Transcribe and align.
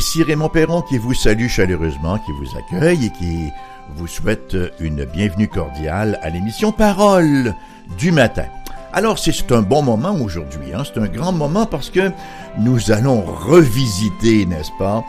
Ici 0.00 0.22
Raymond 0.22 0.48
Perron 0.48 0.80
qui 0.80 0.96
vous 0.96 1.12
salue 1.12 1.46
chaleureusement, 1.46 2.16
qui 2.16 2.32
vous 2.32 2.56
accueille 2.56 3.04
et 3.04 3.10
qui 3.10 3.50
vous 3.96 4.06
souhaite 4.06 4.56
une 4.78 5.04
bienvenue 5.04 5.46
cordiale 5.46 6.18
à 6.22 6.30
l'émission 6.30 6.72
Parole 6.72 7.54
du 7.98 8.10
matin. 8.10 8.46
Alors 8.94 9.18
c'est 9.18 9.52
un 9.52 9.60
bon 9.60 9.82
moment 9.82 10.14
aujourd'hui, 10.14 10.72
hein? 10.72 10.84
c'est 10.86 10.98
un 10.98 11.06
grand 11.06 11.32
moment 11.32 11.66
parce 11.66 11.90
que 11.90 12.12
nous 12.58 12.90
allons 12.90 13.20
revisiter, 13.20 14.46
n'est-ce 14.46 14.70
pas, 14.78 15.04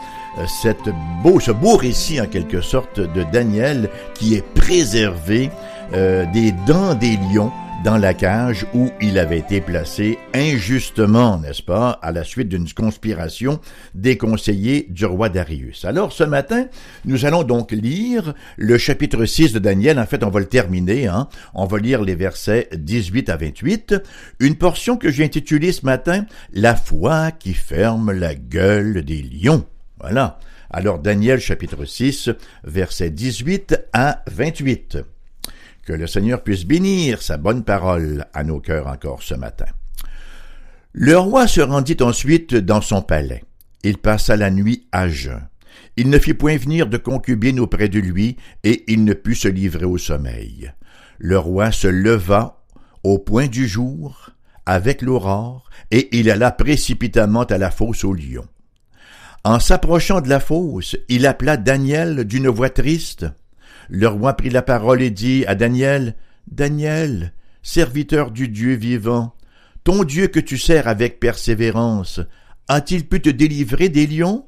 cette 0.46 0.90
beau, 1.22 1.40
ce 1.40 1.52
beau 1.52 1.76
récit 1.76 2.20
en 2.20 2.26
quelque 2.26 2.60
sorte 2.60 3.00
de 3.00 3.22
Daniel 3.32 3.88
qui 4.12 4.34
est 4.34 4.46
préservé 4.46 5.50
euh, 5.94 6.26
des 6.34 6.52
dents 6.52 6.94
des 6.94 7.16
lions 7.32 7.50
dans 7.84 7.96
la 7.96 8.14
cage 8.14 8.64
où 8.74 8.90
il 9.00 9.18
avait 9.18 9.38
été 9.38 9.60
placé 9.60 10.18
injustement, 10.34 11.38
n'est-ce 11.38 11.62
pas, 11.62 11.98
à 12.02 12.12
la 12.12 12.22
suite 12.22 12.48
d'une 12.48 12.68
conspiration 12.72 13.60
des 13.94 14.16
conseillers 14.16 14.86
du 14.88 15.04
roi 15.04 15.28
Darius. 15.28 15.84
Alors 15.84 16.12
ce 16.12 16.22
matin, 16.22 16.66
nous 17.04 17.24
allons 17.24 17.42
donc 17.42 17.72
lire 17.72 18.34
le 18.56 18.78
chapitre 18.78 19.24
6 19.24 19.52
de 19.52 19.58
Daniel. 19.58 19.98
En 19.98 20.06
fait, 20.06 20.22
on 20.22 20.30
va 20.30 20.38
le 20.38 20.46
terminer. 20.46 21.08
Hein? 21.08 21.28
On 21.54 21.66
va 21.66 21.78
lire 21.78 22.02
les 22.02 22.14
versets 22.14 22.68
18 22.72 23.30
à 23.30 23.36
28, 23.36 23.94
une 24.38 24.56
portion 24.56 24.96
que 24.96 25.10
j'ai 25.10 25.24
intitulée 25.24 25.72
ce 25.72 25.84
matin 25.84 26.24
La 26.52 26.76
foi 26.76 27.32
qui 27.32 27.54
ferme 27.54 28.12
la 28.12 28.34
gueule 28.34 29.04
des 29.04 29.22
lions. 29.22 29.64
Voilà. 30.00 30.38
Alors 30.70 31.00
Daniel 31.00 31.40
chapitre 31.40 31.84
6, 31.84 32.30
versets 32.64 33.10
18 33.10 33.88
à 33.92 34.22
28. 34.30 34.98
Que 35.84 35.92
le 35.92 36.06
Seigneur 36.06 36.42
puisse 36.42 36.64
bénir 36.64 37.22
sa 37.22 37.36
bonne 37.36 37.64
parole 37.64 38.26
à 38.32 38.44
nos 38.44 38.60
cœurs 38.60 38.86
encore 38.86 39.22
ce 39.22 39.34
matin. 39.34 39.66
Le 40.92 41.18
roi 41.18 41.46
se 41.46 41.60
rendit 41.60 41.96
ensuite 42.00 42.54
dans 42.54 42.80
son 42.80 43.02
palais. 43.02 43.42
Il 43.82 43.98
passa 43.98 44.36
la 44.36 44.50
nuit 44.50 44.86
à 44.92 45.08
jeun. 45.08 45.48
Il 45.96 46.08
ne 46.08 46.18
fit 46.18 46.34
point 46.34 46.56
venir 46.56 46.86
de 46.86 46.96
concubine 46.98 47.60
auprès 47.60 47.88
de 47.88 47.98
lui, 47.98 48.36
et 48.62 48.84
il 48.92 49.04
ne 49.04 49.12
put 49.12 49.34
se 49.34 49.48
livrer 49.48 49.84
au 49.84 49.98
sommeil. 49.98 50.72
Le 51.18 51.38
roi 51.38 51.72
se 51.72 51.88
leva 51.88 52.62
au 53.02 53.18
point 53.18 53.46
du 53.46 53.66
jour, 53.66 54.30
avec 54.66 55.02
l'aurore, 55.02 55.68
et 55.90 56.16
il 56.16 56.30
alla 56.30 56.52
précipitamment 56.52 57.42
à 57.44 57.58
la 57.58 57.70
fosse 57.70 58.04
aux 58.04 58.14
lions. 58.14 58.46
En 59.44 59.58
s'approchant 59.58 60.20
de 60.20 60.28
la 60.28 60.40
fosse, 60.40 60.96
il 61.08 61.26
appela 61.26 61.56
Daniel 61.56 62.24
d'une 62.24 62.48
voix 62.48 62.70
triste. 62.70 63.26
Le 63.94 64.08
roi 64.08 64.32
prit 64.32 64.48
la 64.48 64.62
parole 64.62 65.02
et 65.02 65.10
dit 65.10 65.44
à 65.46 65.54
Daniel, 65.54 66.16
Daniel, 66.50 67.34
serviteur 67.62 68.30
du 68.30 68.48
Dieu 68.48 68.72
vivant, 68.72 69.34
ton 69.84 70.04
Dieu 70.04 70.28
que 70.28 70.40
tu 70.40 70.56
sers 70.56 70.88
avec 70.88 71.20
persévérance, 71.20 72.18
a-t-il 72.68 73.06
pu 73.06 73.20
te 73.20 73.28
délivrer 73.28 73.90
des 73.90 74.06
lions? 74.06 74.46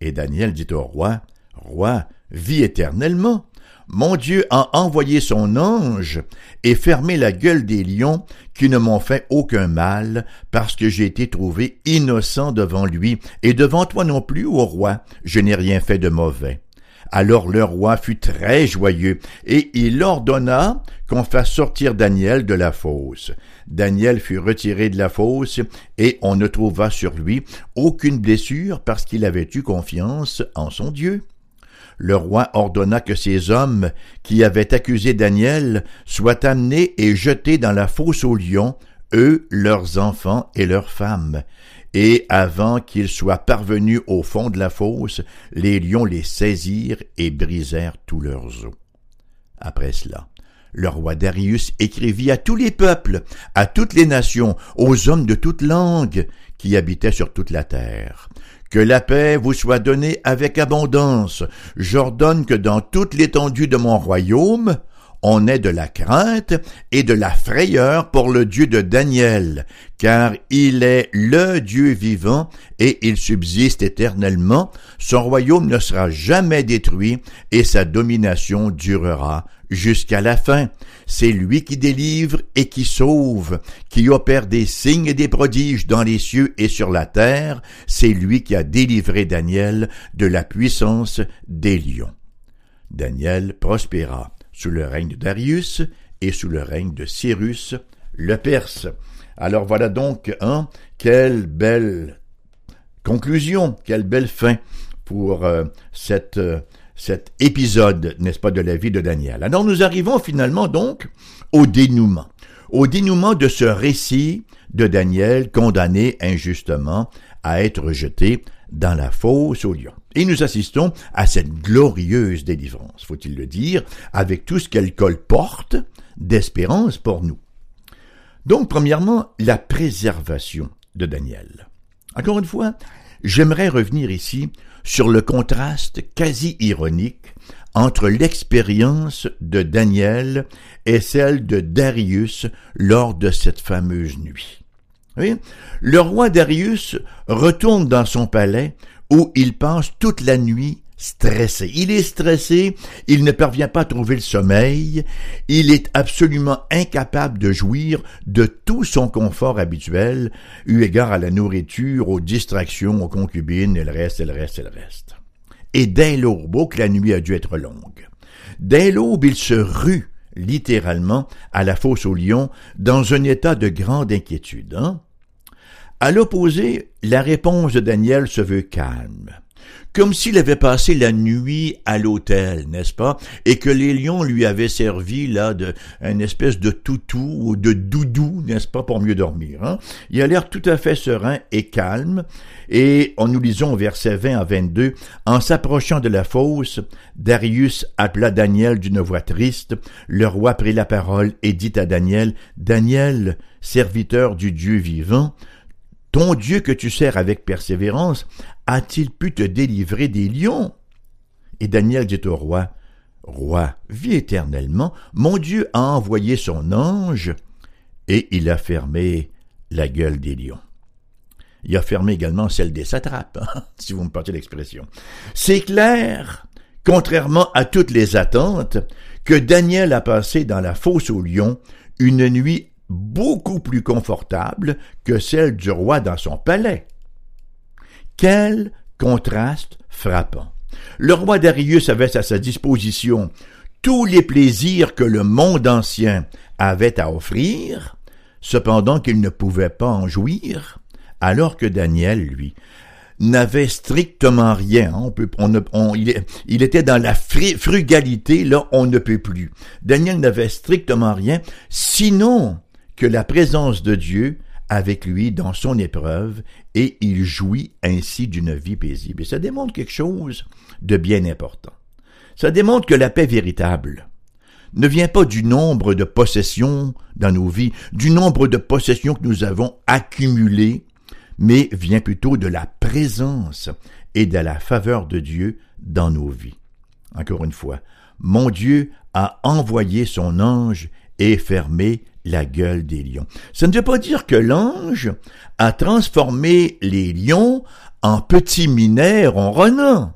Et 0.00 0.10
Daniel 0.10 0.54
dit 0.54 0.66
au 0.72 0.80
roi, 0.80 1.20
Roi, 1.54 2.06
vis 2.30 2.62
éternellement. 2.62 3.44
Mon 3.88 4.16
Dieu 4.16 4.46
a 4.48 4.74
envoyé 4.74 5.20
son 5.20 5.56
ange 5.56 6.22
et 6.62 6.74
fermé 6.74 7.18
la 7.18 7.30
gueule 7.30 7.66
des 7.66 7.84
lions 7.84 8.24
qui 8.54 8.70
ne 8.70 8.78
m'ont 8.78 9.00
fait 9.00 9.26
aucun 9.28 9.68
mal, 9.68 10.24
parce 10.50 10.76
que 10.76 10.88
j'ai 10.88 11.04
été 11.04 11.28
trouvé 11.28 11.82
innocent 11.84 12.52
devant 12.52 12.86
lui, 12.86 13.18
et 13.42 13.52
devant 13.52 13.84
toi 13.84 14.06
non 14.06 14.22
plus, 14.22 14.46
ô 14.46 14.64
roi, 14.64 15.02
je 15.24 15.40
n'ai 15.40 15.54
rien 15.54 15.78
fait 15.80 15.98
de 15.98 16.08
mauvais. 16.08 16.61
Alors 17.10 17.48
le 17.48 17.64
roi 17.64 17.96
fut 17.96 18.18
très 18.18 18.66
joyeux, 18.66 19.18
et 19.44 19.70
il 19.74 20.02
ordonna 20.02 20.82
qu'on 21.08 21.24
fasse 21.24 21.50
sortir 21.50 21.94
Daniel 21.94 22.46
de 22.46 22.54
la 22.54 22.72
fosse. 22.72 23.32
Daniel 23.66 24.20
fut 24.20 24.38
retiré 24.38 24.88
de 24.88 24.96
la 24.96 25.08
fosse, 25.08 25.60
et 25.98 26.18
on 26.22 26.36
ne 26.36 26.46
trouva 26.46 26.90
sur 26.90 27.12
lui 27.12 27.44
aucune 27.74 28.18
blessure 28.18 28.80
parce 28.80 29.04
qu'il 29.04 29.24
avait 29.24 29.48
eu 29.54 29.62
confiance 29.62 30.42
en 30.54 30.70
son 30.70 30.90
Dieu. 30.90 31.22
Le 31.98 32.16
roi 32.16 32.50
ordonna 32.54 33.00
que 33.00 33.14
ces 33.14 33.50
hommes 33.50 33.90
qui 34.22 34.42
avaient 34.42 34.74
accusé 34.74 35.14
Daniel 35.14 35.84
soient 36.04 36.44
amenés 36.46 36.94
et 36.98 37.14
jetés 37.14 37.58
dans 37.58 37.72
la 37.72 37.86
fosse 37.88 38.24
aux 38.24 38.34
lions, 38.34 38.76
eux, 39.12 39.46
leurs 39.50 39.98
enfants 39.98 40.50
et 40.54 40.66
leurs 40.66 40.90
femmes 40.90 41.42
et 41.94 42.26
avant 42.28 42.80
qu'ils 42.80 43.08
soient 43.08 43.38
parvenus 43.38 44.00
au 44.06 44.22
fond 44.22 44.50
de 44.50 44.58
la 44.58 44.70
fosse, 44.70 45.20
les 45.52 45.80
lions 45.80 46.04
les 46.04 46.22
saisirent 46.22 47.02
et 47.18 47.30
brisèrent 47.30 47.96
tous 48.06 48.20
leurs 48.20 48.64
os. 48.64 48.74
Après 49.58 49.92
cela, 49.92 50.28
le 50.72 50.88
roi 50.88 51.14
Darius 51.14 51.72
écrivit 51.78 52.30
à 52.30 52.38
tous 52.38 52.56
les 52.56 52.70
peuples, 52.70 53.22
à 53.54 53.66
toutes 53.66 53.92
les 53.92 54.06
nations, 54.06 54.56
aux 54.76 55.08
hommes 55.08 55.26
de 55.26 55.34
toute 55.34 55.62
langue 55.62 56.26
qui 56.56 56.76
habitaient 56.76 57.12
sur 57.12 57.32
toute 57.32 57.50
la 57.50 57.64
terre. 57.64 58.28
Que 58.70 58.78
la 58.78 59.02
paix 59.02 59.36
vous 59.36 59.52
soit 59.52 59.80
donnée 59.80 60.20
avec 60.24 60.56
abondance. 60.56 61.44
J'ordonne 61.76 62.46
que 62.46 62.54
dans 62.54 62.80
toute 62.80 63.12
l'étendue 63.12 63.68
de 63.68 63.76
mon 63.76 63.98
royaume, 63.98 64.78
on 65.22 65.46
ait 65.46 65.58
de 65.58 65.68
la 65.68 65.88
crainte 65.88 66.54
et 66.90 67.02
de 67.04 67.14
la 67.14 67.30
frayeur 67.30 68.10
pour 68.10 68.30
le 68.30 68.44
Dieu 68.44 68.66
de 68.66 68.80
Daniel, 68.80 69.66
car 69.98 70.34
il 70.50 70.82
est 70.82 71.08
le 71.12 71.60
Dieu 71.60 71.90
vivant 71.90 72.50
et 72.78 73.06
il 73.06 73.16
subsiste 73.16 73.82
éternellement, 73.82 74.72
son 74.98 75.22
royaume 75.22 75.68
ne 75.68 75.78
sera 75.78 76.10
jamais 76.10 76.64
détruit 76.64 77.18
et 77.52 77.62
sa 77.62 77.84
domination 77.84 78.70
durera 78.70 79.46
jusqu'à 79.70 80.20
la 80.20 80.36
fin. 80.36 80.68
C'est 81.06 81.32
lui 81.32 81.64
qui 81.64 81.76
délivre 81.76 82.40
et 82.54 82.68
qui 82.68 82.84
sauve, 82.84 83.60
qui 83.88 84.08
opère 84.08 84.46
des 84.46 84.66
signes 84.66 85.06
et 85.06 85.14
des 85.14 85.28
prodiges 85.28 85.86
dans 85.86 86.02
les 86.02 86.18
cieux 86.18 86.54
et 86.58 86.68
sur 86.68 86.90
la 86.90 87.06
terre, 87.06 87.62
c'est 87.86 88.08
lui 88.08 88.42
qui 88.42 88.54
a 88.56 88.62
délivré 88.64 89.24
Daniel 89.24 89.88
de 90.14 90.26
la 90.26 90.44
puissance 90.44 91.20
des 91.46 91.78
lions. 91.78 92.12
Daniel 92.90 93.54
prospéra 93.58 94.32
sous 94.52 94.70
le 94.70 94.86
règne 94.86 95.08
de 95.08 95.16
Darius 95.16 95.82
et 96.20 96.32
sous 96.32 96.48
le 96.48 96.62
règne 96.62 96.94
de 96.94 97.04
Cyrus 97.04 97.74
le 98.12 98.36
Perse. 98.36 98.88
Alors 99.36 99.64
voilà 99.64 99.88
donc, 99.88 100.34
hein, 100.40 100.68
quelle 100.98 101.46
belle 101.46 102.20
conclusion, 103.04 103.76
quelle 103.84 104.04
belle 104.04 104.28
fin 104.28 104.58
pour 105.04 105.44
euh, 105.44 105.64
cette, 105.92 106.38
euh, 106.38 106.60
cet 106.94 107.32
épisode, 107.40 108.14
n'est-ce 108.18 108.38
pas, 108.38 108.50
de 108.50 108.60
la 108.60 108.76
vie 108.76 108.90
de 108.90 109.00
Daniel. 109.00 109.42
Alors 109.42 109.64
nous 109.64 109.82
arrivons 109.82 110.18
finalement 110.18 110.68
donc 110.68 111.08
au 111.50 111.66
dénouement, 111.66 112.28
au 112.70 112.86
dénouement 112.86 113.34
de 113.34 113.48
ce 113.48 113.64
récit 113.64 114.44
de 114.72 114.86
Daniel 114.86 115.50
condamné 115.50 116.16
injustement 116.20 117.10
à 117.42 117.62
être 117.62 117.92
jeté 117.92 118.44
dans 118.70 118.94
la 118.94 119.10
fosse 119.10 119.64
au 119.64 119.72
lion. 119.72 119.92
Et 120.14 120.24
nous 120.24 120.42
assistons 120.42 120.92
à 121.14 121.26
cette 121.26 121.52
glorieuse 121.52 122.44
délivrance, 122.44 123.04
faut-il 123.04 123.34
le 123.34 123.46
dire, 123.46 123.82
avec 124.12 124.44
tout 124.44 124.58
ce 124.58 124.68
qu'elle 124.68 124.94
colporte 124.94 125.76
d'espérance 126.16 126.98
pour 126.98 127.22
nous. 127.22 127.38
Donc, 128.46 128.68
premièrement, 128.68 129.30
la 129.38 129.58
préservation 129.58 130.68
de 130.94 131.06
Daniel. 131.06 131.68
Encore 132.16 132.38
une 132.38 132.44
fois, 132.44 132.74
j'aimerais 133.24 133.68
revenir 133.68 134.10
ici 134.10 134.50
sur 134.84 135.08
le 135.08 135.22
contraste 135.22 136.02
quasi 136.14 136.56
ironique 136.60 137.34
entre 137.74 138.08
l'expérience 138.08 139.28
de 139.40 139.62
Daniel 139.62 140.46
et 140.84 141.00
celle 141.00 141.46
de 141.46 141.60
Darius 141.60 142.46
lors 142.74 143.14
de 143.14 143.30
cette 143.30 143.60
fameuse 143.60 144.18
nuit. 144.18 144.62
Le 145.80 146.00
roi 146.00 146.30
Darius 146.30 146.96
retourne 147.28 147.86
dans 147.86 148.04
son 148.04 148.26
palais 148.26 148.76
où 149.12 149.30
il 149.34 149.52
passe 149.52 149.92
toute 149.98 150.22
la 150.22 150.38
nuit 150.38 150.82
stressé. 150.96 151.70
Il 151.74 151.90
est 151.90 152.02
stressé, 152.02 152.76
il 153.08 153.24
ne 153.24 153.32
parvient 153.32 153.68
pas 153.68 153.80
à 153.80 153.84
trouver 153.84 154.14
le 154.14 154.20
sommeil, 154.22 155.04
il 155.48 155.70
est 155.70 155.90
absolument 155.92 156.60
incapable 156.70 157.38
de 157.38 157.52
jouir 157.52 158.02
de 158.26 158.46
tout 158.46 158.84
son 158.84 159.08
confort 159.08 159.58
habituel, 159.58 160.32
eu 160.64 160.82
égard 160.82 161.12
à 161.12 161.18
la 161.18 161.30
nourriture, 161.30 162.08
aux 162.08 162.20
distractions, 162.20 163.02
aux 163.04 163.08
concubines, 163.08 163.76
et 163.76 163.84
le 163.84 163.92
reste, 163.92 164.20
et 164.20 164.24
le 164.24 164.32
reste, 164.32 164.60
et 164.60 164.62
le 164.62 164.70
reste. 164.70 165.14
Et 165.74 165.86
dès 165.86 166.16
l'aube, 166.16 166.68
que 166.70 166.78
la 166.78 166.88
nuit 166.88 167.12
a 167.12 167.20
dû 167.20 167.34
être 167.34 167.58
longue, 167.58 168.08
dès 168.60 168.90
l'aube, 168.90 169.24
il 169.24 169.34
se 169.34 169.54
rue 169.54 170.08
littéralement 170.36 171.28
à 171.52 171.64
la 171.64 171.76
fosse 171.76 172.06
aux 172.06 172.14
lions 172.14 172.48
dans 172.78 173.12
un 173.12 173.24
état 173.24 173.56
de 173.56 173.68
grande 173.68 174.10
inquiétude. 174.10 174.74
Hein? 174.74 175.02
À 176.02 176.10
l'opposé, 176.10 176.88
la 177.04 177.22
réponse 177.22 177.74
de 177.74 177.78
Daniel 177.78 178.26
se 178.26 178.40
veut 178.40 178.62
calme 178.62 179.30
comme 179.92 180.14
s'il 180.14 180.38
avait 180.38 180.56
passé 180.56 180.94
la 180.94 181.12
nuit 181.12 181.76
à 181.84 181.98
l'hôtel, 181.98 182.66
n'est-ce 182.68 182.94
pas, 182.94 183.18
et 183.44 183.58
que 183.58 183.68
les 183.68 183.92
lions 183.92 184.22
lui 184.22 184.46
avaient 184.46 184.68
servi 184.68 185.26
là 185.26 185.52
de 185.52 185.74
une 186.00 186.22
espèce 186.22 186.58
de 186.58 186.70
toutou 186.70 187.38
ou 187.42 187.56
de 187.56 187.74
doudou, 187.74 188.42
n'est-ce 188.46 188.66
pas, 188.66 188.82
pour 188.82 189.00
mieux 189.00 189.14
dormir. 189.14 189.62
Hein? 189.62 189.78
Il 190.08 190.22
a 190.22 190.26
l'air 190.26 190.48
tout 190.48 190.62
à 190.64 190.78
fait 190.78 190.94
serein 190.94 191.38
et 191.50 191.64
calme, 191.64 192.24
et 192.70 193.12
en 193.18 193.28
nous 193.28 193.40
lisons 193.40 193.74
au 193.74 193.76
verset 193.76 194.16
20 194.16 194.38
à 194.38 194.44
22, 194.44 194.94
en 195.26 195.40
s'approchant 195.40 196.00
de 196.00 196.08
la 196.08 196.24
fosse, 196.24 196.80
Darius 197.16 197.84
appela 197.98 198.30
Daniel 198.30 198.78
d'une 198.78 199.00
voix 199.00 199.20
triste. 199.20 199.74
Le 200.08 200.26
roi 200.26 200.54
prit 200.54 200.72
la 200.72 200.86
parole 200.86 201.32
et 201.42 201.52
dit 201.52 201.72
à 201.76 201.84
Daniel, 201.84 202.34
Daniel, 202.56 203.36
serviteur 203.60 204.36
du 204.36 204.52
Dieu 204.52 204.76
vivant, 204.76 205.34
ton 206.12 206.34
Dieu 206.34 206.60
que 206.60 206.72
tu 206.72 206.90
sers 206.90 207.16
avec 207.16 207.44
persévérance, 207.44 208.26
a-t-il 208.66 209.10
pu 209.10 209.32
te 209.32 209.42
délivrer 209.42 210.08
des 210.08 210.28
lions? 210.28 210.72
Et 211.58 211.68
Daniel 211.68 212.06
dit 212.06 212.20
au 212.26 212.36
roi, 212.36 212.70
Roi, 213.22 213.76
vis 213.88 214.14
éternellement, 214.14 214.92
mon 215.12 215.38
Dieu 215.38 215.68
a 215.72 215.80
envoyé 215.80 216.36
son 216.36 216.72
ange, 216.72 217.34
et 218.08 218.28
il 218.36 218.50
a 218.50 218.58
fermé 218.58 219.30
la 219.70 219.88
gueule 219.88 220.18
des 220.18 220.34
lions. 220.34 220.58
Il 221.64 221.76
a 221.76 221.82
fermé 221.82 222.14
également 222.14 222.48
celle 222.48 222.72
des 222.72 222.84
satrapes, 222.84 223.38
hein, 223.40 223.64
si 223.78 223.92
vous 223.92 224.02
me 224.02 224.10
portez 224.10 224.32
l'expression. 224.32 224.86
C'est 225.34 225.60
clair, 225.60 226.46
contrairement 226.84 227.50
à 227.52 227.64
toutes 227.64 227.92
les 227.92 228.16
attentes, 228.16 228.78
que 229.24 229.34
Daniel 229.34 229.92
a 229.92 230.00
passé 230.00 230.44
dans 230.44 230.60
la 230.60 230.74
fosse 230.74 231.10
aux 231.10 231.22
lions 231.22 231.60
une 232.00 232.28
nuit 232.28 232.71
beaucoup 232.92 233.60
plus 233.60 233.82
confortable 233.82 234.76
que 235.04 235.18
celle 235.18 235.56
du 235.56 235.70
roi 235.70 236.00
dans 236.00 236.16
son 236.16 236.36
palais. 236.36 236.86
Quel 238.16 238.72
contraste 238.98 239.78
frappant. 239.88 240.52
Le 240.98 241.14
roi 241.14 241.38
Darius 241.38 241.88
avait 241.88 242.16
à 242.16 242.22
sa 242.22 242.38
disposition 242.38 243.30
tous 243.82 244.04
les 244.04 244.22
plaisirs 244.22 244.94
que 244.94 245.04
le 245.04 245.24
monde 245.24 245.66
ancien 245.66 246.26
avait 246.58 247.00
à 247.00 247.10
offrir, 247.10 247.96
cependant 248.40 249.00
qu'il 249.00 249.20
ne 249.20 249.28
pouvait 249.28 249.70
pas 249.70 249.88
en 249.88 250.06
jouir, 250.06 250.78
alors 251.20 251.56
que 251.56 251.66
Daniel, 251.66 252.20
lui, 252.20 252.54
n'avait 253.18 253.68
strictement 253.68 254.54
rien. 254.54 254.92
On 254.94 255.10
peut, 255.10 255.28
on, 255.38 255.94
il, 255.94 256.24
il, 256.46 256.62
était 256.62 256.82
dans 256.82 257.00
la 257.00 257.14
frugalité, 257.14 258.44
là, 258.44 258.68
on 258.72 258.86
ne 258.86 258.98
peut 258.98 259.18
plus. 259.18 259.50
Daniel 259.82 260.20
n'avait 260.20 260.48
strictement 260.48 261.14
rien, 261.14 261.40
sinon 261.68 262.58
que 263.02 263.06
la 263.08 263.24
présence 263.24 263.82
de 263.82 263.96
Dieu 263.96 264.38
avec 264.68 265.06
lui 265.06 265.32
dans 265.32 265.52
son 265.52 265.76
épreuve, 265.76 266.44
et 266.76 266.98
il 267.00 267.24
jouit 267.24 267.72
ainsi 267.82 268.28
d'une 268.28 268.54
vie 268.54 268.76
paisible. 268.76 269.22
Et 269.22 269.24
ça 269.24 269.40
démontre 269.40 269.72
quelque 269.72 269.90
chose 269.90 270.44
de 270.82 270.96
bien 270.96 271.24
important. 271.24 271.72
Ça 272.36 272.52
démontre 272.52 272.86
que 272.86 272.94
la 272.94 273.10
paix 273.10 273.26
véritable 273.26 274.08
ne 274.74 274.86
vient 274.86 275.08
pas 275.08 275.24
du 275.24 275.42
nombre 275.42 275.94
de 275.94 276.04
possessions 276.04 276.94
dans 277.16 277.32
nos 277.32 277.48
vies, 277.48 277.72
du 277.92 278.10
nombre 278.10 278.46
de 278.46 278.56
possessions 278.56 279.14
que 279.14 279.26
nous 279.26 279.42
avons 279.42 279.74
accumulées, 279.88 280.86
mais 281.38 281.68
vient 281.72 282.00
plutôt 282.00 282.36
de 282.36 282.46
la 282.46 282.66
présence 282.66 283.68
et 284.14 284.26
de 284.26 284.38
la 284.38 284.60
faveur 284.60 285.08
de 285.08 285.18
Dieu 285.18 285.58
dans 285.80 286.12
nos 286.12 286.28
vies. 286.28 286.60
Encore 287.16 287.44
une 287.44 287.50
fois, 287.50 287.80
mon 288.20 288.48
Dieu 288.48 288.92
a 289.12 289.40
envoyé 289.42 290.04
son 290.04 290.38
ange 290.38 290.88
et 291.18 291.36
fermé 291.36 292.04
la 292.24 292.44
gueule 292.44 292.84
des 292.84 293.02
lions. 293.02 293.26
Ça 293.52 293.66
ne 293.66 293.72
veut 293.72 293.82
pas 293.82 293.98
dire 293.98 294.26
que 294.26 294.36
l'ange 294.36 295.12
a 295.58 295.72
transformé 295.72 296.78
les 296.82 297.12
lions 297.12 297.64
en 298.02 298.20
petits 298.20 298.68
mineurs 298.68 299.34
ronronnants. 299.34 300.12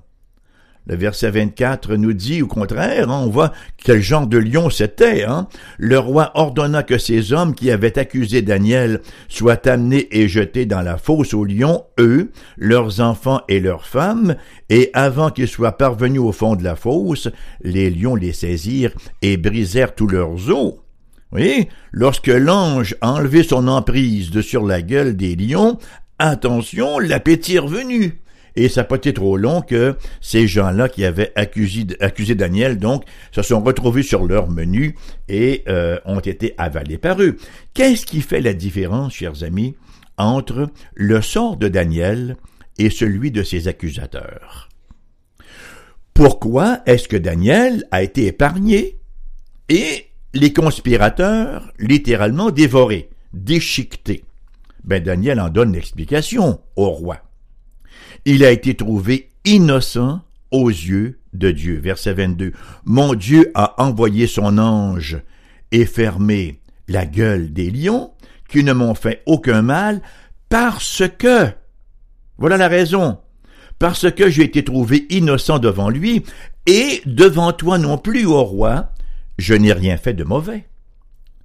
Le 0.89 0.95
verset 0.95 1.33
24 1.33 1.97
nous 1.97 2.13
dit 2.13 2.43
au 2.43 2.47
contraire, 2.47 3.11
hein, 3.11 3.23
on 3.25 3.29
voit 3.29 3.53
quel 3.77 4.01
genre 4.01 4.29
de 4.29 4.39
lion 4.39 4.71
c'était. 4.71 5.25
Hein. 5.25 5.49
Le 5.79 5.99
roi 5.99 6.31
ordonna 6.35 6.85
que 6.85 6.97
ces 6.97 7.33
hommes 7.33 7.57
qui 7.57 7.73
avaient 7.73 7.99
accusé 7.99 8.41
Daniel 8.41 9.01
soient 9.29 9.67
amenés 9.67 10.07
et 10.17 10.29
jetés 10.29 10.65
dans 10.65 10.83
la 10.83 10.97
fosse 10.97 11.35
aux 11.35 11.45
lions, 11.45 11.83
eux, 11.99 12.31
leurs 12.57 13.01
enfants 13.01 13.41
et 13.49 13.59
leurs 13.59 13.85
femmes, 13.85 14.37
et 14.69 14.91
avant 14.95 15.31
qu'ils 15.31 15.49
soient 15.49 15.77
parvenus 15.77 16.21
au 16.21 16.31
fond 16.31 16.55
de 16.55 16.63
la 16.63 16.77
fosse, 16.77 17.31
les 17.63 17.91
lions 17.91 18.15
les 18.15 18.33
saisirent 18.33 18.95
et 19.23 19.37
brisèrent 19.37 19.95
tous 19.97 20.07
leurs 20.07 20.51
os. 20.51 20.75
Lorsque 21.93 22.29
l'ange 22.29 22.97
a 23.01 23.13
enlevé 23.13 23.43
son 23.43 23.69
emprise 23.69 24.31
de 24.31 24.43
sur 24.43 24.65
la 24.65 24.83
gueule 24.83 25.17
des 25.17 25.37
lions, 25.37 25.79
attention, 26.19 26.99
l'appétit 26.99 27.57
est 27.57 27.61
revenu. 27.61 28.21
Et 28.57 28.71
ça 28.71 28.81
n'a 28.81 28.85
pas 28.87 28.97
été 28.97 29.13
trop 29.13 29.37
long 29.37 29.61
que 29.61 29.97
ces 30.23 30.47
gens-là 30.47 30.89
qui 30.89 31.05
avaient 31.05 31.33
accusé, 31.37 31.87
accusé, 32.01 32.35
Daniel, 32.35 32.79
donc, 32.79 33.05
se 33.31 33.43
sont 33.43 33.61
retrouvés 33.61 34.03
sur 34.03 34.25
leur 34.25 34.51
menu 34.51 34.97
et 35.29 35.63
euh, 35.69 35.99
ont 36.07 36.21
été 36.21 36.55
avalés 36.57 36.97
par 36.97 37.21
eux. 37.21 37.37
Qu'est-ce 37.75 38.07
qui 38.07 38.23
fait 38.23 38.41
la 38.41 38.55
différence, 38.55 39.13
chers 39.13 39.43
amis, 39.43 39.77
entre 40.17 40.71
le 40.95 41.21
sort 41.21 41.59
de 41.59 41.69
Daniel 41.69 42.37
et 42.79 42.89
celui 42.89 43.31
de 43.31 43.43
ses 43.43 43.69
accusateurs? 43.69 44.71
Pourquoi 46.15 46.81
est-ce 46.87 47.09
que 47.09 47.17
Daniel 47.19 47.85
a 47.91 48.03
été 48.03 48.25
épargné 48.25 48.97
et 49.69 50.06
les 50.35 50.53
conspirateurs 50.53 51.73
littéralement 51.79 52.51
dévorés, 52.51 53.11
déchiquetés? 53.33 54.25
Ben 54.85 55.03
Daniel 55.03 55.41
en 55.41 55.49
donne 55.49 55.73
l'explication 55.73 56.61
au 56.77 56.91
roi 56.91 57.23
il 58.27 58.45
a 58.45 58.51
été 58.51 58.75
trouvé 58.75 59.31
innocent 59.45 60.21
aux 60.51 60.69
yeux 60.69 61.21
de 61.33 61.53
Dieu. 61.53 61.79
Verset 61.79 62.13
22. 62.13 62.53
Mon 62.85 63.15
Dieu 63.15 63.51
a 63.55 63.81
envoyé 63.83 64.27
son 64.27 64.59
ange 64.59 65.19
et 65.71 65.87
fermé 65.87 66.61
la 66.89 67.07
gueule 67.07 67.53
des 67.53 67.71
lions 67.71 68.13
qui 68.49 68.65
ne 68.65 68.73
m'ont 68.73 68.95
fait 68.95 69.23
aucun 69.27 69.63
mal 69.63 70.03
parce 70.49 71.05
que, 71.19 71.47
voilà 72.37 72.57
la 72.57 72.69
raison, 72.69 73.19
parce 73.79 74.11
que 74.11 74.29
j'ai 74.29 74.45
été 74.45 74.65
trouvé 74.65 75.07
innocent 75.11 75.59
devant 75.61 75.89
lui 75.89 76.25
et 76.67 77.03
devant 77.07 77.53
toi 77.53 77.79
non 77.79 77.97
plus, 77.97 78.27
ô 78.27 78.43
roi, 78.43 78.93
je 79.39 79.55
n'ai 79.55 79.73
rien 79.73 79.97
fait 79.97 80.15
de 80.15 80.25
mauvais. 80.25 80.67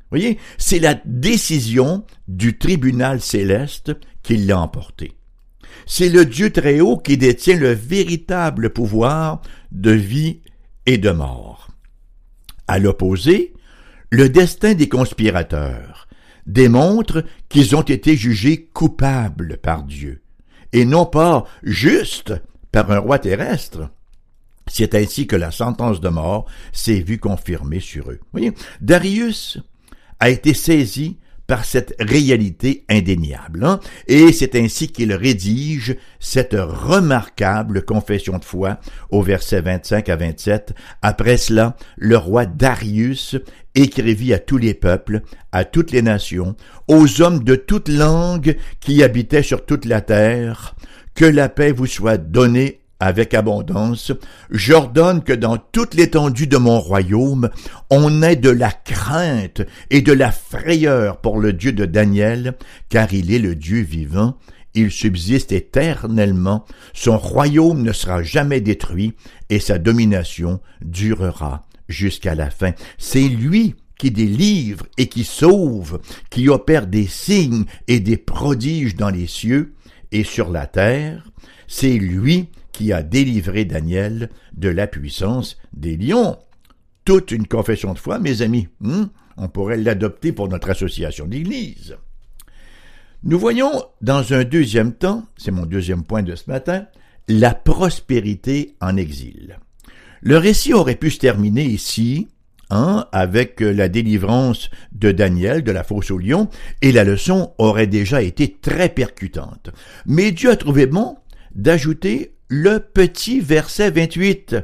Voyez, 0.09 0.37
c'est 0.57 0.79
la 0.79 0.99
décision 1.05 2.05
du 2.27 2.57
tribunal 2.57 3.21
céleste 3.21 3.93
qui 4.23 4.37
l'a 4.37 4.59
emporté. 4.59 5.13
C'est 5.85 6.09
le 6.09 6.25
Dieu 6.25 6.51
très 6.51 6.81
haut 6.81 6.97
qui 6.97 7.17
détient 7.17 7.57
le 7.57 7.71
véritable 7.71 8.71
pouvoir 8.71 9.41
de 9.71 9.91
vie 9.91 10.41
et 10.85 10.97
de 10.97 11.11
mort. 11.11 11.69
À 12.67 12.77
l'opposé, 12.79 13.53
le 14.09 14.29
destin 14.29 14.73
des 14.73 14.89
conspirateurs 14.89 16.07
démontre 16.45 17.23
qu'ils 17.49 17.75
ont 17.75 17.81
été 17.81 18.17
jugés 18.17 18.65
coupables 18.73 19.57
par 19.57 19.83
Dieu, 19.83 20.21
et 20.73 20.85
non 20.85 21.05
pas 21.05 21.45
justes 21.63 22.33
par 22.71 22.91
un 22.91 22.99
roi 22.99 23.19
terrestre. 23.19 23.89
C'est 24.71 24.95
ainsi 24.95 25.27
que 25.27 25.35
la 25.35 25.51
sentence 25.51 25.99
de 25.99 26.09
mort 26.09 26.45
s'est 26.71 27.01
vue 27.01 27.19
confirmée 27.19 27.79
sur 27.79 28.09
eux. 28.11 28.19
Voyez, 28.31 28.53
Darius 28.79 29.59
a 30.19 30.29
été 30.29 30.53
saisi 30.53 31.17
par 31.45 31.65
cette 31.65 31.93
réalité 31.99 32.85
indéniable. 32.87 33.65
Hein? 33.65 33.81
Et 34.07 34.31
c'est 34.31 34.55
ainsi 34.55 34.87
qu'il 34.87 35.11
rédige 35.11 35.97
cette 36.21 36.55
remarquable 36.57 37.83
confession 37.83 38.37
de 38.37 38.45
foi 38.45 38.79
au 39.09 39.21
verset 39.21 39.59
25 39.59 40.07
à 40.07 40.15
27. 40.15 40.73
Après 41.01 41.35
cela, 41.35 41.75
le 41.97 42.15
roi 42.15 42.45
Darius 42.45 43.35
écrivit 43.75 44.33
à 44.33 44.39
tous 44.39 44.57
les 44.57 44.73
peuples, 44.73 45.23
à 45.51 45.65
toutes 45.65 45.91
les 45.91 46.01
nations, 46.01 46.55
aux 46.87 47.21
hommes 47.21 47.43
de 47.43 47.55
toute 47.55 47.89
langue 47.89 48.55
qui 48.79 49.03
habitaient 49.03 49.43
sur 49.43 49.65
toute 49.65 49.83
la 49.83 49.99
terre, 49.99 50.75
que 51.13 51.25
la 51.25 51.49
paix 51.49 51.73
vous 51.73 51.87
soit 51.87 52.17
donnée 52.17 52.80
avec 53.01 53.33
abondance, 53.33 54.13
j'ordonne 54.51 55.23
que 55.23 55.33
dans 55.33 55.57
toute 55.57 55.95
l'étendue 55.95 56.45
de 56.45 56.57
mon 56.57 56.79
royaume, 56.79 57.49
on 57.89 58.21
ait 58.21 58.35
de 58.35 58.51
la 58.51 58.71
crainte 58.71 59.63
et 59.89 60.03
de 60.03 60.13
la 60.13 60.31
frayeur 60.31 61.17
pour 61.17 61.39
le 61.39 61.51
Dieu 61.51 61.73
de 61.73 61.85
Daniel, 61.85 62.53
car 62.89 63.11
il 63.11 63.33
est 63.33 63.39
le 63.39 63.55
Dieu 63.55 63.81
vivant, 63.81 64.37
il 64.75 64.91
subsiste 64.91 65.51
éternellement, 65.51 66.63
son 66.93 67.17
royaume 67.17 67.81
ne 67.81 67.91
sera 67.91 68.21
jamais 68.21 68.61
détruit, 68.61 69.15
et 69.49 69.59
sa 69.59 69.79
domination 69.79 70.61
durera 70.81 71.63
jusqu'à 71.89 72.35
la 72.35 72.51
fin. 72.51 72.73
C'est 72.99 73.27
lui 73.27 73.75
qui 73.97 74.11
délivre 74.11 74.85
et 74.99 75.07
qui 75.07 75.23
sauve, 75.23 75.99
qui 76.29 76.49
opère 76.49 76.85
des 76.85 77.07
signes 77.07 77.65
et 77.87 77.99
des 77.99 78.17
prodiges 78.17 78.95
dans 78.95 79.09
les 79.09 79.27
cieux 79.27 79.73
et 80.11 80.23
sur 80.23 80.51
la 80.51 80.67
terre. 80.67 81.31
C'est 81.67 81.97
lui 81.97 82.49
qui 82.71 82.93
a 82.93 83.03
délivré 83.03 83.65
Daniel 83.65 84.29
de 84.53 84.69
la 84.69 84.87
puissance 84.87 85.57
des 85.73 85.97
lions. 85.97 86.37
Toute 87.05 87.31
une 87.31 87.47
confession 87.47 87.93
de 87.93 87.99
foi, 87.99 88.19
mes 88.19 88.41
amis. 88.41 88.67
Hmm? 88.79 89.05
On 89.37 89.47
pourrait 89.47 89.77
l'adopter 89.77 90.31
pour 90.31 90.47
notre 90.47 90.69
association 90.69 91.25
d'Église. 91.27 91.97
Nous 93.23 93.39
voyons 93.39 93.83
dans 94.01 94.33
un 94.33 94.43
deuxième 94.43 94.93
temps, 94.93 95.25
c'est 95.37 95.51
mon 95.51 95.65
deuxième 95.65 96.03
point 96.03 96.23
de 96.23 96.35
ce 96.35 96.49
matin, 96.49 96.87
la 97.27 97.53
prospérité 97.53 98.75
en 98.81 98.97
exil. 98.97 99.59
Le 100.21 100.37
récit 100.37 100.73
aurait 100.73 100.95
pu 100.95 101.11
se 101.11 101.19
terminer 101.19 101.65
ici, 101.65 102.27
hein, 102.69 103.05
avec 103.11 103.59
la 103.59 103.89
délivrance 103.89 104.69
de 104.91 105.11
Daniel 105.11 105.63
de 105.63 105.71
la 105.71 105.83
fosse 105.83 106.11
aux 106.11 106.17
lions, 106.17 106.49
et 106.81 106.91
la 106.91 107.03
leçon 107.03 107.53
aurait 107.57 107.87
déjà 107.87 108.21
été 108.21 108.57
très 108.59 108.89
percutante. 108.89 109.69
Mais 110.05 110.31
Dieu 110.31 110.49
a 110.49 110.55
trouvé 110.55 110.85
bon 110.87 111.17
d'ajouter 111.53 112.33
le 112.53 112.79
petit 112.79 113.39
verset 113.39 113.91
28 113.91 114.57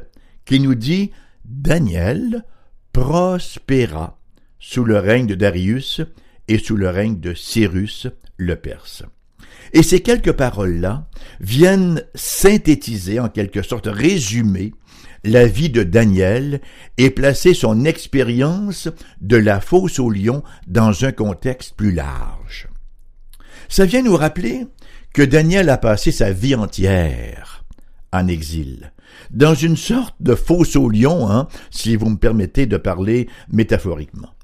qui 0.44 0.60
nous 0.60 0.74
dit 0.74 1.10
Daniel 1.46 2.44
prospéra 2.92 4.20
sous 4.58 4.84
le 4.84 4.98
règne 4.98 5.26
de 5.26 5.34
Darius 5.34 6.02
et 6.48 6.58
sous 6.58 6.76
le 6.76 6.90
règne 6.90 7.18
de 7.18 7.32
Cyrus 7.32 8.06
le 8.36 8.56
Perse. 8.56 9.04
Et 9.72 9.82
ces 9.82 10.00
quelques 10.00 10.32
paroles-là 10.32 11.08
viennent 11.40 12.04
synthétiser, 12.14 13.20
en 13.20 13.30
quelque 13.30 13.62
sorte 13.62 13.88
résumer, 13.90 14.74
la 15.24 15.46
vie 15.46 15.70
de 15.70 15.82
Daniel 15.82 16.60
et 16.98 17.08
placer 17.08 17.54
son 17.54 17.86
expérience 17.86 18.90
de 19.22 19.38
la 19.38 19.62
fosse 19.62 19.98
au 19.98 20.10
lion 20.10 20.42
dans 20.66 21.06
un 21.06 21.12
contexte 21.12 21.74
plus 21.74 21.92
large. 21.92 22.68
Ça 23.70 23.86
vient 23.86 24.02
nous 24.02 24.16
rappeler 24.16 24.66
que 25.14 25.22
Daniel 25.22 25.70
a 25.70 25.78
passé 25.78 26.12
sa 26.12 26.32
vie 26.32 26.54
entière 26.54 27.57
en 28.12 28.26
exil, 28.28 28.92
dans 29.30 29.54
une 29.54 29.76
sorte 29.76 30.16
de 30.20 30.36
au 30.76 30.88
lion, 30.88 31.30
hein, 31.30 31.48
si 31.70 31.96
vous 31.96 32.10
me 32.10 32.16
permettez 32.16 32.66
de 32.66 32.76
parler 32.76 33.28
métaphoriquement. 33.50 34.34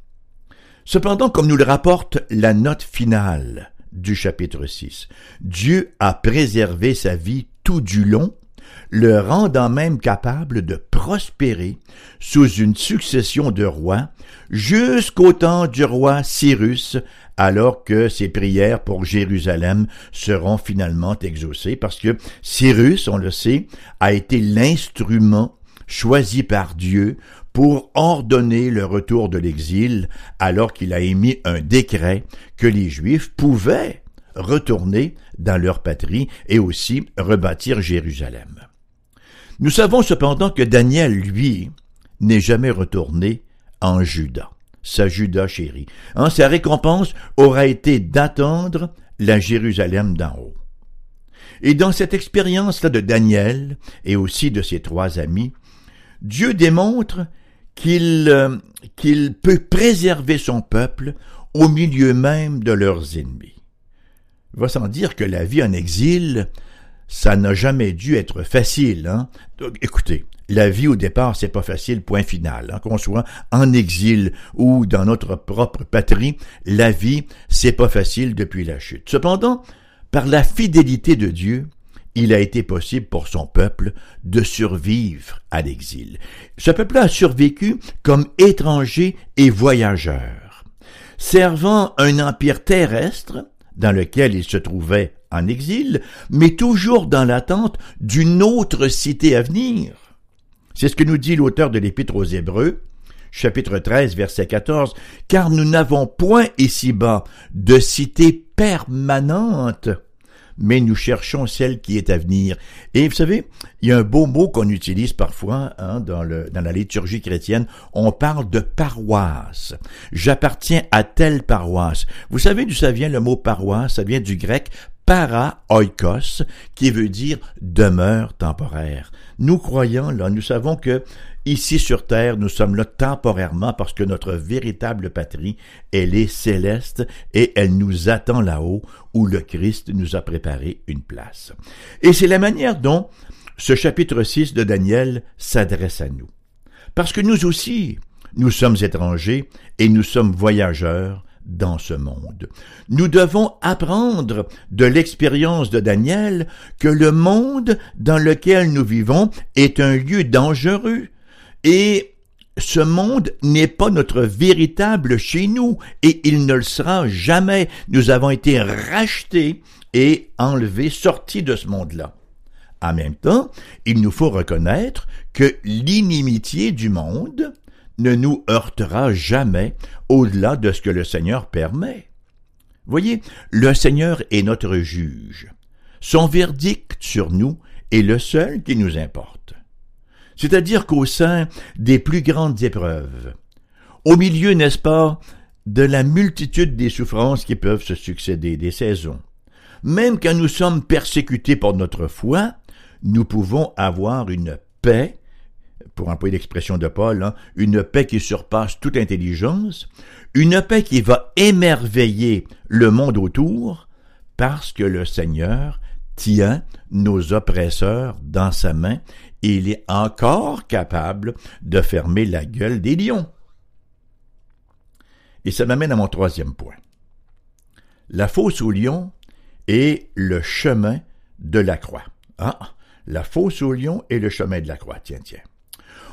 Cependant, 0.84 1.30
comme 1.30 1.46
nous 1.46 1.56
le 1.56 1.64
rapporte 1.64 2.18
la 2.30 2.52
note 2.52 2.82
finale 2.82 3.72
du 3.92 4.14
chapitre 4.14 4.66
6, 4.66 5.08
Dieu 5.40 5.94
a 5.98 6.12
préservé 6.12 6.94
sa 6.94 7.16
vie 7.16 7.46
tout 7.62 7.80
du 7.80 8.04
long, 8.04 8.34
le 8.90 9.20
rendant 9.20 9.70
même 9.70 9.98
capable 9.98 10.62
de 10.62 10.76
prospérer 10.76 11.78
sous 12.20 12.48
une 12.48 12.76
succession 12.76 13.50
de 13.50 13.64
rois 13.64 14.10
jusqu'au 14.50 15.32
temps 15.32 15.66
du 15.66 15.84
roi 15.84 16.22
Cyrus, 16.22 16.98
alors 17.36 17.84
que 17.84 18.08
ses 18.08 18.28
prières 18.28 18.84
pour 18.84 19.04
Jérusalem 19.04 19.86
seront 20.12 20.58
finalement 20.58 21.18
exaucées, 21.18 21.76
parce 21.76 21.98
que 21.98 22.16
Cyrus, 22.42 23.08
on 23.08 23.16
le 23.16 23.30
sait, 23.30 23.66
a 24.00 24.12
été 24.12 24.40
l'instrument 24.40 25.58
choisi 25.86 26.42
par 26.42 26.74
Dieu 26.74 27.18
pour 27.52 27.90
ordonner 27.94 28.70
le 28.70 28.84
retour 28.84 29.28
de 29.28 29.38
l'exil, 29.38 30.08
alors 30.38 30.72
qu'il 30.72 30.92
a 30.92 31.00
émis 31.00 31.38
un 31.44 31.60
décret 31.60 32.24
que 32.56 32.66
les 32.66 32.88
Juifs 32.88 33.32
pouvaient 33.36 34.02
retourner 34.34 35.14
dans 35.38 35.60
leur 35.60 35.82
patrie 35.82 36.28
et 36.48 36.58
aussi 36.58 37.06
rebâtir 37.16 37.80
Jérusalem. 37.80 38.66
Nous 39.60 39.70
savons 39.70 40.02
cependant 40.02 40.50
que 40.50 40.62
Daniel, 40.62 41.12
lui, 41.12 41.70
n'est 42.20 42.40
jamais 42.40 42.70
retourné 42.70 43.44
en 43.80 44.02
Juda, 44.02 44.50
sa 44.84 45.08
Juda 45.08 45.48
chérie. 45.48 45.86
Hein, 46.14 46.30
sa 46.30 46.46
récompense 46.46 47.14
aura 47.36 47.66
été 47.66 47.98
d'attendre 47.98 48.94
la 49.18 49.40
Jérusalem 49.40 50.16
d'en 50.16 50.36
haut. 50.36 50.54
Et 51.62 51.74
dans 51.74 51.90
cette 51.90 52.14
expérience-là 52.14 52.90
de 52.90 53.00
Daniel 53.00 53.78
et 54.04 54.14
aussi 54.14 54.52
de 54.52 54.62
ses 54.62 54.80
trois 54.80 55.18
amis, 55.18 55.52
Dieu 56.22 56.54
démontre 56.54 57.26
qu'il 57.74 58.28
euh, 58.28 58.56
qu'il 58.96 59.34
peut 59.34 59.58
préserver 59.58 60.38
son 60.38 60.60
peuple 60.60 61.14
au 61.54 61.68
milieu 61.68 62.12
même 62.12 62.62
de 62.62 62.72
leurs 62.72 63.16
ennemis. 63.16 63.54
Il 64.54 64.60
va 64.60 64.68
sans 64.68 64.88
dire 64.88 65.16
que 65.16 65.24
la 65.24 65.44
vie 65.44 65.62
en 65.62 65.72
exil, 65.72 66.50
ça 67.08 67.36
n'a 67.36 67.54
jamais 67.54 67.92
dû 67.92 68.16
être 68.16 68.42
facile. 68.42 69.06
Hein? 69.06 69.28
Donc, 69.58 69.76
écoutez, 69.80 70.24
la 70.48 70.70
vie 70.70 70.88
au 70.88 70.96
départ, 70.96 71.36
c'est 71.36 71.48
pas 71.48 71.62
facile, 71.62 72.02
point 72.02 72.22
final. 72.22 72.70
Hein? 72.72 72.78
Qu'on 72.80 72.98
soit 72.98 73.24
en 73.50 73.72
exil 73.72 74.32
ou 74.54 74.86
dans 74.86 75.04
notre 75.04 75.36
propre 75.36 75.84
patrie, 75.84 76.36
la 76.64 76.90
vie, 76.90 77.24
c'est 77.48 77.72
pas 77.72 77.88
facile 77.88 78.34
depuis 78.34 78.64
la 78.64 78.78
chute. 78.78 79.08
Cependant, 79.08 79.62
par 80.10 80.26
la 80.26 80.44
fidélité 80.44 81.16
de 81.16 81.28
Dieu, 81.28 81.68
il 82.14 82.32
a 82.32 82.38
été 82.38 82.62
possible 82.62 83.06
pour 83.06 83.26
son 83.26 83.46
peuple 83.46 83.92
de 84.22 84.42
survivre 84.42 85.40
à 85.50 85.62
l'exil. 85.62 86.18
Ce 86.58 86.70
peuple 86.70 86.98
a 86.98 87.08
survécu 87.08 87.80
comme 88.02 88.26
étranger 88.38 89.16
et 89.36 89.50
voyageur, 89.50 90.64
servant 91.18 91.94
un 91.98 92.20
empire 92.20 92.62
terrestre 92.62 93.48
dans 93.76 93.90
lequel 93.90 94.34
il 94.34 94.44
se 94.44 94.56
trouvait 94.56 95.14
en 95.32 95.48
exil, 95.48 96.02
mais 96.30 96.50
toujours 96.50 97.06
dans 97.08 97.24
l'attente 97.24 97.78
d'une 98.00 98.42
autre 98.42 98.86
cité 98.86 99.34
à 99.34 99.42
venir. 99.42 100.03
C'est 100.74 100.88
ce 100.88 100.96
que 100.96 101.04
nous 101.04 101.18
dit 101.18 101.36
l'auteur 101.36 101.70
de 101.70 101.78
l'Épître 101.78 102.16
aux 102.16 102.24
Hébreux, 102.24 102.82
chapitre 103.30 103.78
13, 103.78 104.16
verset 104.16 104.46
14, 104.46 104.94
car 105.28 105.50
nous 105.50 105.64
n'avons 105.64 106.06
point 106.06 106.46
ici-bas 106.58 107.24
de 107.54 107.78
cité 107.78 108.44
permanente 108.56 109.88
mais 110.58 110.80
nous 110.80 110.94
cherchons 110.94 111.46
celle 111.46 111.80
qui 111.80 111.96
est 111.98 112.10
à 112.10 112.18
venir. 112.18 112.56
Et 112.94 113.08
vous 113.08 113.14
savez, 113.14 113.48
il 113.84 113.88
y 113.88 113.92
a 113.92 113.98
un 113.98 114.02
beau 114.02 114.24
mot 114.24 114.48
qu'on 114.48 114.70
utilise 114.70 115.12
parfois 115.12 115.74
hein, 115.76 116.00
dans, 116.00 116.22
la 116.22 116.72
liturgie 116.72 117.20
chrétienne, 117.20 117.66
on 117.92 118.12
parle 118.12 118.48
de 118.48 118.60
paroisse. 118.60 119.74
J'appartiens 120.10 120.84
à 120.90 121.04
telle 121.04 121.42
paroisse. 121.42 122.06
Vous 122.30 122.38
savez 122.38 122.64
d'où 122.64 122.72
ça 122.72 122.92
vient 122.92 123.10
le 123.10 123.20
mot 123.20 123.36
paroisse? 123.36 123.96
Ça 123.96 124.02
vient 124.02 124.20
du 124.20 124.36
grec 124.36 124.70
para 125.04 125.64
oikos, 125.68 126.44
qui 126.74 126.90
veut 126.90 127.10
dire 127.10 127.36
demeure 127.60 128.32
temporaire. 128.32 129.12
Nous 129.38 129.58
croyons, 129.58 130.08
là, 130.08 130.30
nous 130.30 130.40
savons 130.40 130.76
que 130.76 131.04
Ici 131.46 131.78
sur 131.78 132.06
terre, 132.06 132.38
nous 132.38 132.48
sommes 132.48 132.74
là 132.74 132.86
temporairement 132.86 133.74
parce 133.74 133.92
que 133.92 134.02
notre 134.02 134.32
véritable 134.32 135.10
patrie, 135.10 135.58
elle 135.92 136.14
est 136.14 136.26
céleste 136.26 137.06
et 137.34 137.52
elle 137.54 137.76
nous 137.76 138.08
attend 138.08 138.40
là-haut 138.40 138.80
où 139.12 139.26
le 139.26 139.40
Christ 139.40 139.90
nous 139.92 140.16
a 140.16 140.22
préparé 140.22 140.80
une 140.86 141.02
place. 141.02 141.52
Et 142.00 142.14
c'est 142.14 142.28
la 142.28 142.38
manière 142.38 142.80
dont 142.80 143.10
ce 143.56 143.74
chapitre 143.74 144.22
6 144.22 144.54
de 144.54 144.64
Daniel 144.64 145.22
s'adresse 145.38 146.00
à 146.00 146.08
nous. 146.08 146.28
Parce 146.94 147.12
que 147.12 147.20
nous 147.20 147.44
aussi, 147.44 147.98
nous 148.36 148.50
sommes 148.50 148.76
étrangers 148.80 149.48
et 149.78 149.88
nous 149.88 150.02
sommes 150.02 150.32
voyageurs 150.32 151.24
dans 151.44 151.78
ce 151.78 151.94
monde. 151.94 152.48
Nous 152.88 153.08
devons 153.08 153.52
apprendre 153.60 154.48
de 154.70 154.84
l'expérience 154.84 155.70
de 155.70 155.80
Daniel 155.80 156.48
que 156.78 156.88
le 156.88 157.12
monde 157.12 157.78
dans 157.96 158.18
lequel 158.18 158.72
nous 158.72 158.84
vivons 158.84 159.30
est 159.56 159.78
un 159.80 159.96
lieu 159.96 160.24
dangereux, 160.24 161.08
et 161.62 162.14
ce 162.58 162.80
monde 162.80 163.32
n'est 163.42 163.66
pas 163.66 163.90
notre 163.90 164.22
véritable 164.22 165.18
chez 165.18 165.48
nous 165.48 165.78
et 166.02 166.26
il 166.28 166.46
ne 166.46 166.54
le 166.54 166.62
sera 166.62 167.08
jamais. 167.08 167.68
Nous 167.88 168.10
avons 168.10 168.30
été 168.30 168.60
rachetés 168.60 169.62
et 169.92 170.30
enlevés, 170.38 170.90
sortis 170.90 171.42
de 171.42 171.56
ce 171.56 171.66
monde-là. 171.66 172.14
En 172.84 172.92
même 172.92 173.14
temps, 173.14 173.50
il 173.86 174.02
nous 174.02 174.10
faut 174.10 174.28
reconnaître 174.28 175.08
que 175.32 175.56
l'inimitié 175.64 176.70
du 176.70 176.90
monde 176.90 177.54
ne 177.96 178.14
nous 178.14 178.44
heurtera 178.50 179.14
jamais 179.14 179.74
au-delà 180.10 180.56
de 180.56 180.70
ce 180.70 180.82
que 180.82 180.90
le 180.90 181.02
Seigneur 181.02 181.46
permet. 181.46 182.10
Voyez, 182.84 183.22
le 183.50 183.72
Seigneur 183.72 184.22
est 184.30 184.42
notre 184.42 184.76
juge. 184.76 185.48
Son 186.02 186.26
verdict 186.26 187.02
sur 187.02 187.32
nous 187.32 187.58
est 187.90 188.02
le 188.02 188.18
seul 188.18 188.62
qui 188.62 188.76
nous 188.76 188.98
importe. 188.98 189.54
C'est-à-dire 190.36 190.84
qu'au 190.84 191.06
sein 191.06 191.48
des 191.76 191.98
plus 191.98 192.20
grandes 192.20 192.62
épreuves, 192.62 193.32
au 194.04 194.18
milieu, 194.18 194.52
n'est-ce 194.52 194.76
pas, 194.76 195.20
de 195.64 195.84
la 195.84 196.02
multitude 196.02 196.76
des 196.76 196.90
souffrances 196.90 197.46
qui 197.46 197.56
peuvent 197.56 197.82
se 197.82 197.94
succéder, 197.94 198.58
des 198.58 198.72
saisons, 198.72 199.20
même 199.82 200.18
quand 200.20 200.34
nous 200.34 200.48
sommes 200.48 200.82
persécutés 200.82 201.56
pour 201.56 201.74
notre 201.74 202.08
foi, 202.08 202.54
nous 203.04 203.24
pouvons 203.24 203.72
avoir 203.76 204.28
une 204.30 204.58
paix, 204.82 205.18
pour 205.94 206.08
employer 206.08 206.32
l'expression 206.32 206.76
de 206.76 206.88
Paul, 206.88 207.22
hein, 207.22 207.34
une 207.54 207.84
paix 207.84 208.06
qui 208.06 208.18
surpasse 208.18 208.80
toute 208.80 208.96
intelligence, 208.96 209.88
une 210.34 210.60
paix 210.62 210.82
qui 210.82 211.00
va 211.00 211.32
émerveiller 211.36 212.48
le 212.66 212.90
monde 212.90 213.18
autour, 213.18 213.88
parce 214.36 214.72
que 214.72 214.82
le 214.82 215.04
Seigneur 215.04 215.80
tient 216.16 216.64
nos 216.90 217.32
oppresseurs 217.32 218.18
dans 218.22 218.50
sa 218.50 218.72
main 218.72 218.98
il 219.44 219.68
est 219.68 219.84
encore 219.88 220.66
capable 220.66 221.34
de 221.60 221.82
fermer 221.82 222.24
la 222.24 222.46
gueule 222.46 222.80
des 222.80 222.96
lions. 222.96 223.26
Et 225.44 225.50
ça 225.50 225.66
m'amène 225.66 225.92
à 225.92 225.96
mon 225.96 226.08
troisième 226.08 226.54
point. 226.54 226.76
La 228.08 228.26
fosse 228.26 228.62
aux 228.62 228.70
lions 228.70 229.12
est 229.68 230.10
le 230.14 230.40
chemin 230.40 231.00
de 231.40 231.58
la 231.58 231.76
croix. 231.76 232.04
Ah, 232.38 232.73
la 233.06 233.22
fosse 233.22 233.62
aux 233.62 233.72
lions 233.72 234.02
est 234.10 234.18
le 234.18 234.30
chemin 234.30 234.60
de 234.60 234.68
la 234.68 234.76
croix. 234.76 234.98
Tiens, 235.02 235.20
tiens. 235.22 235.42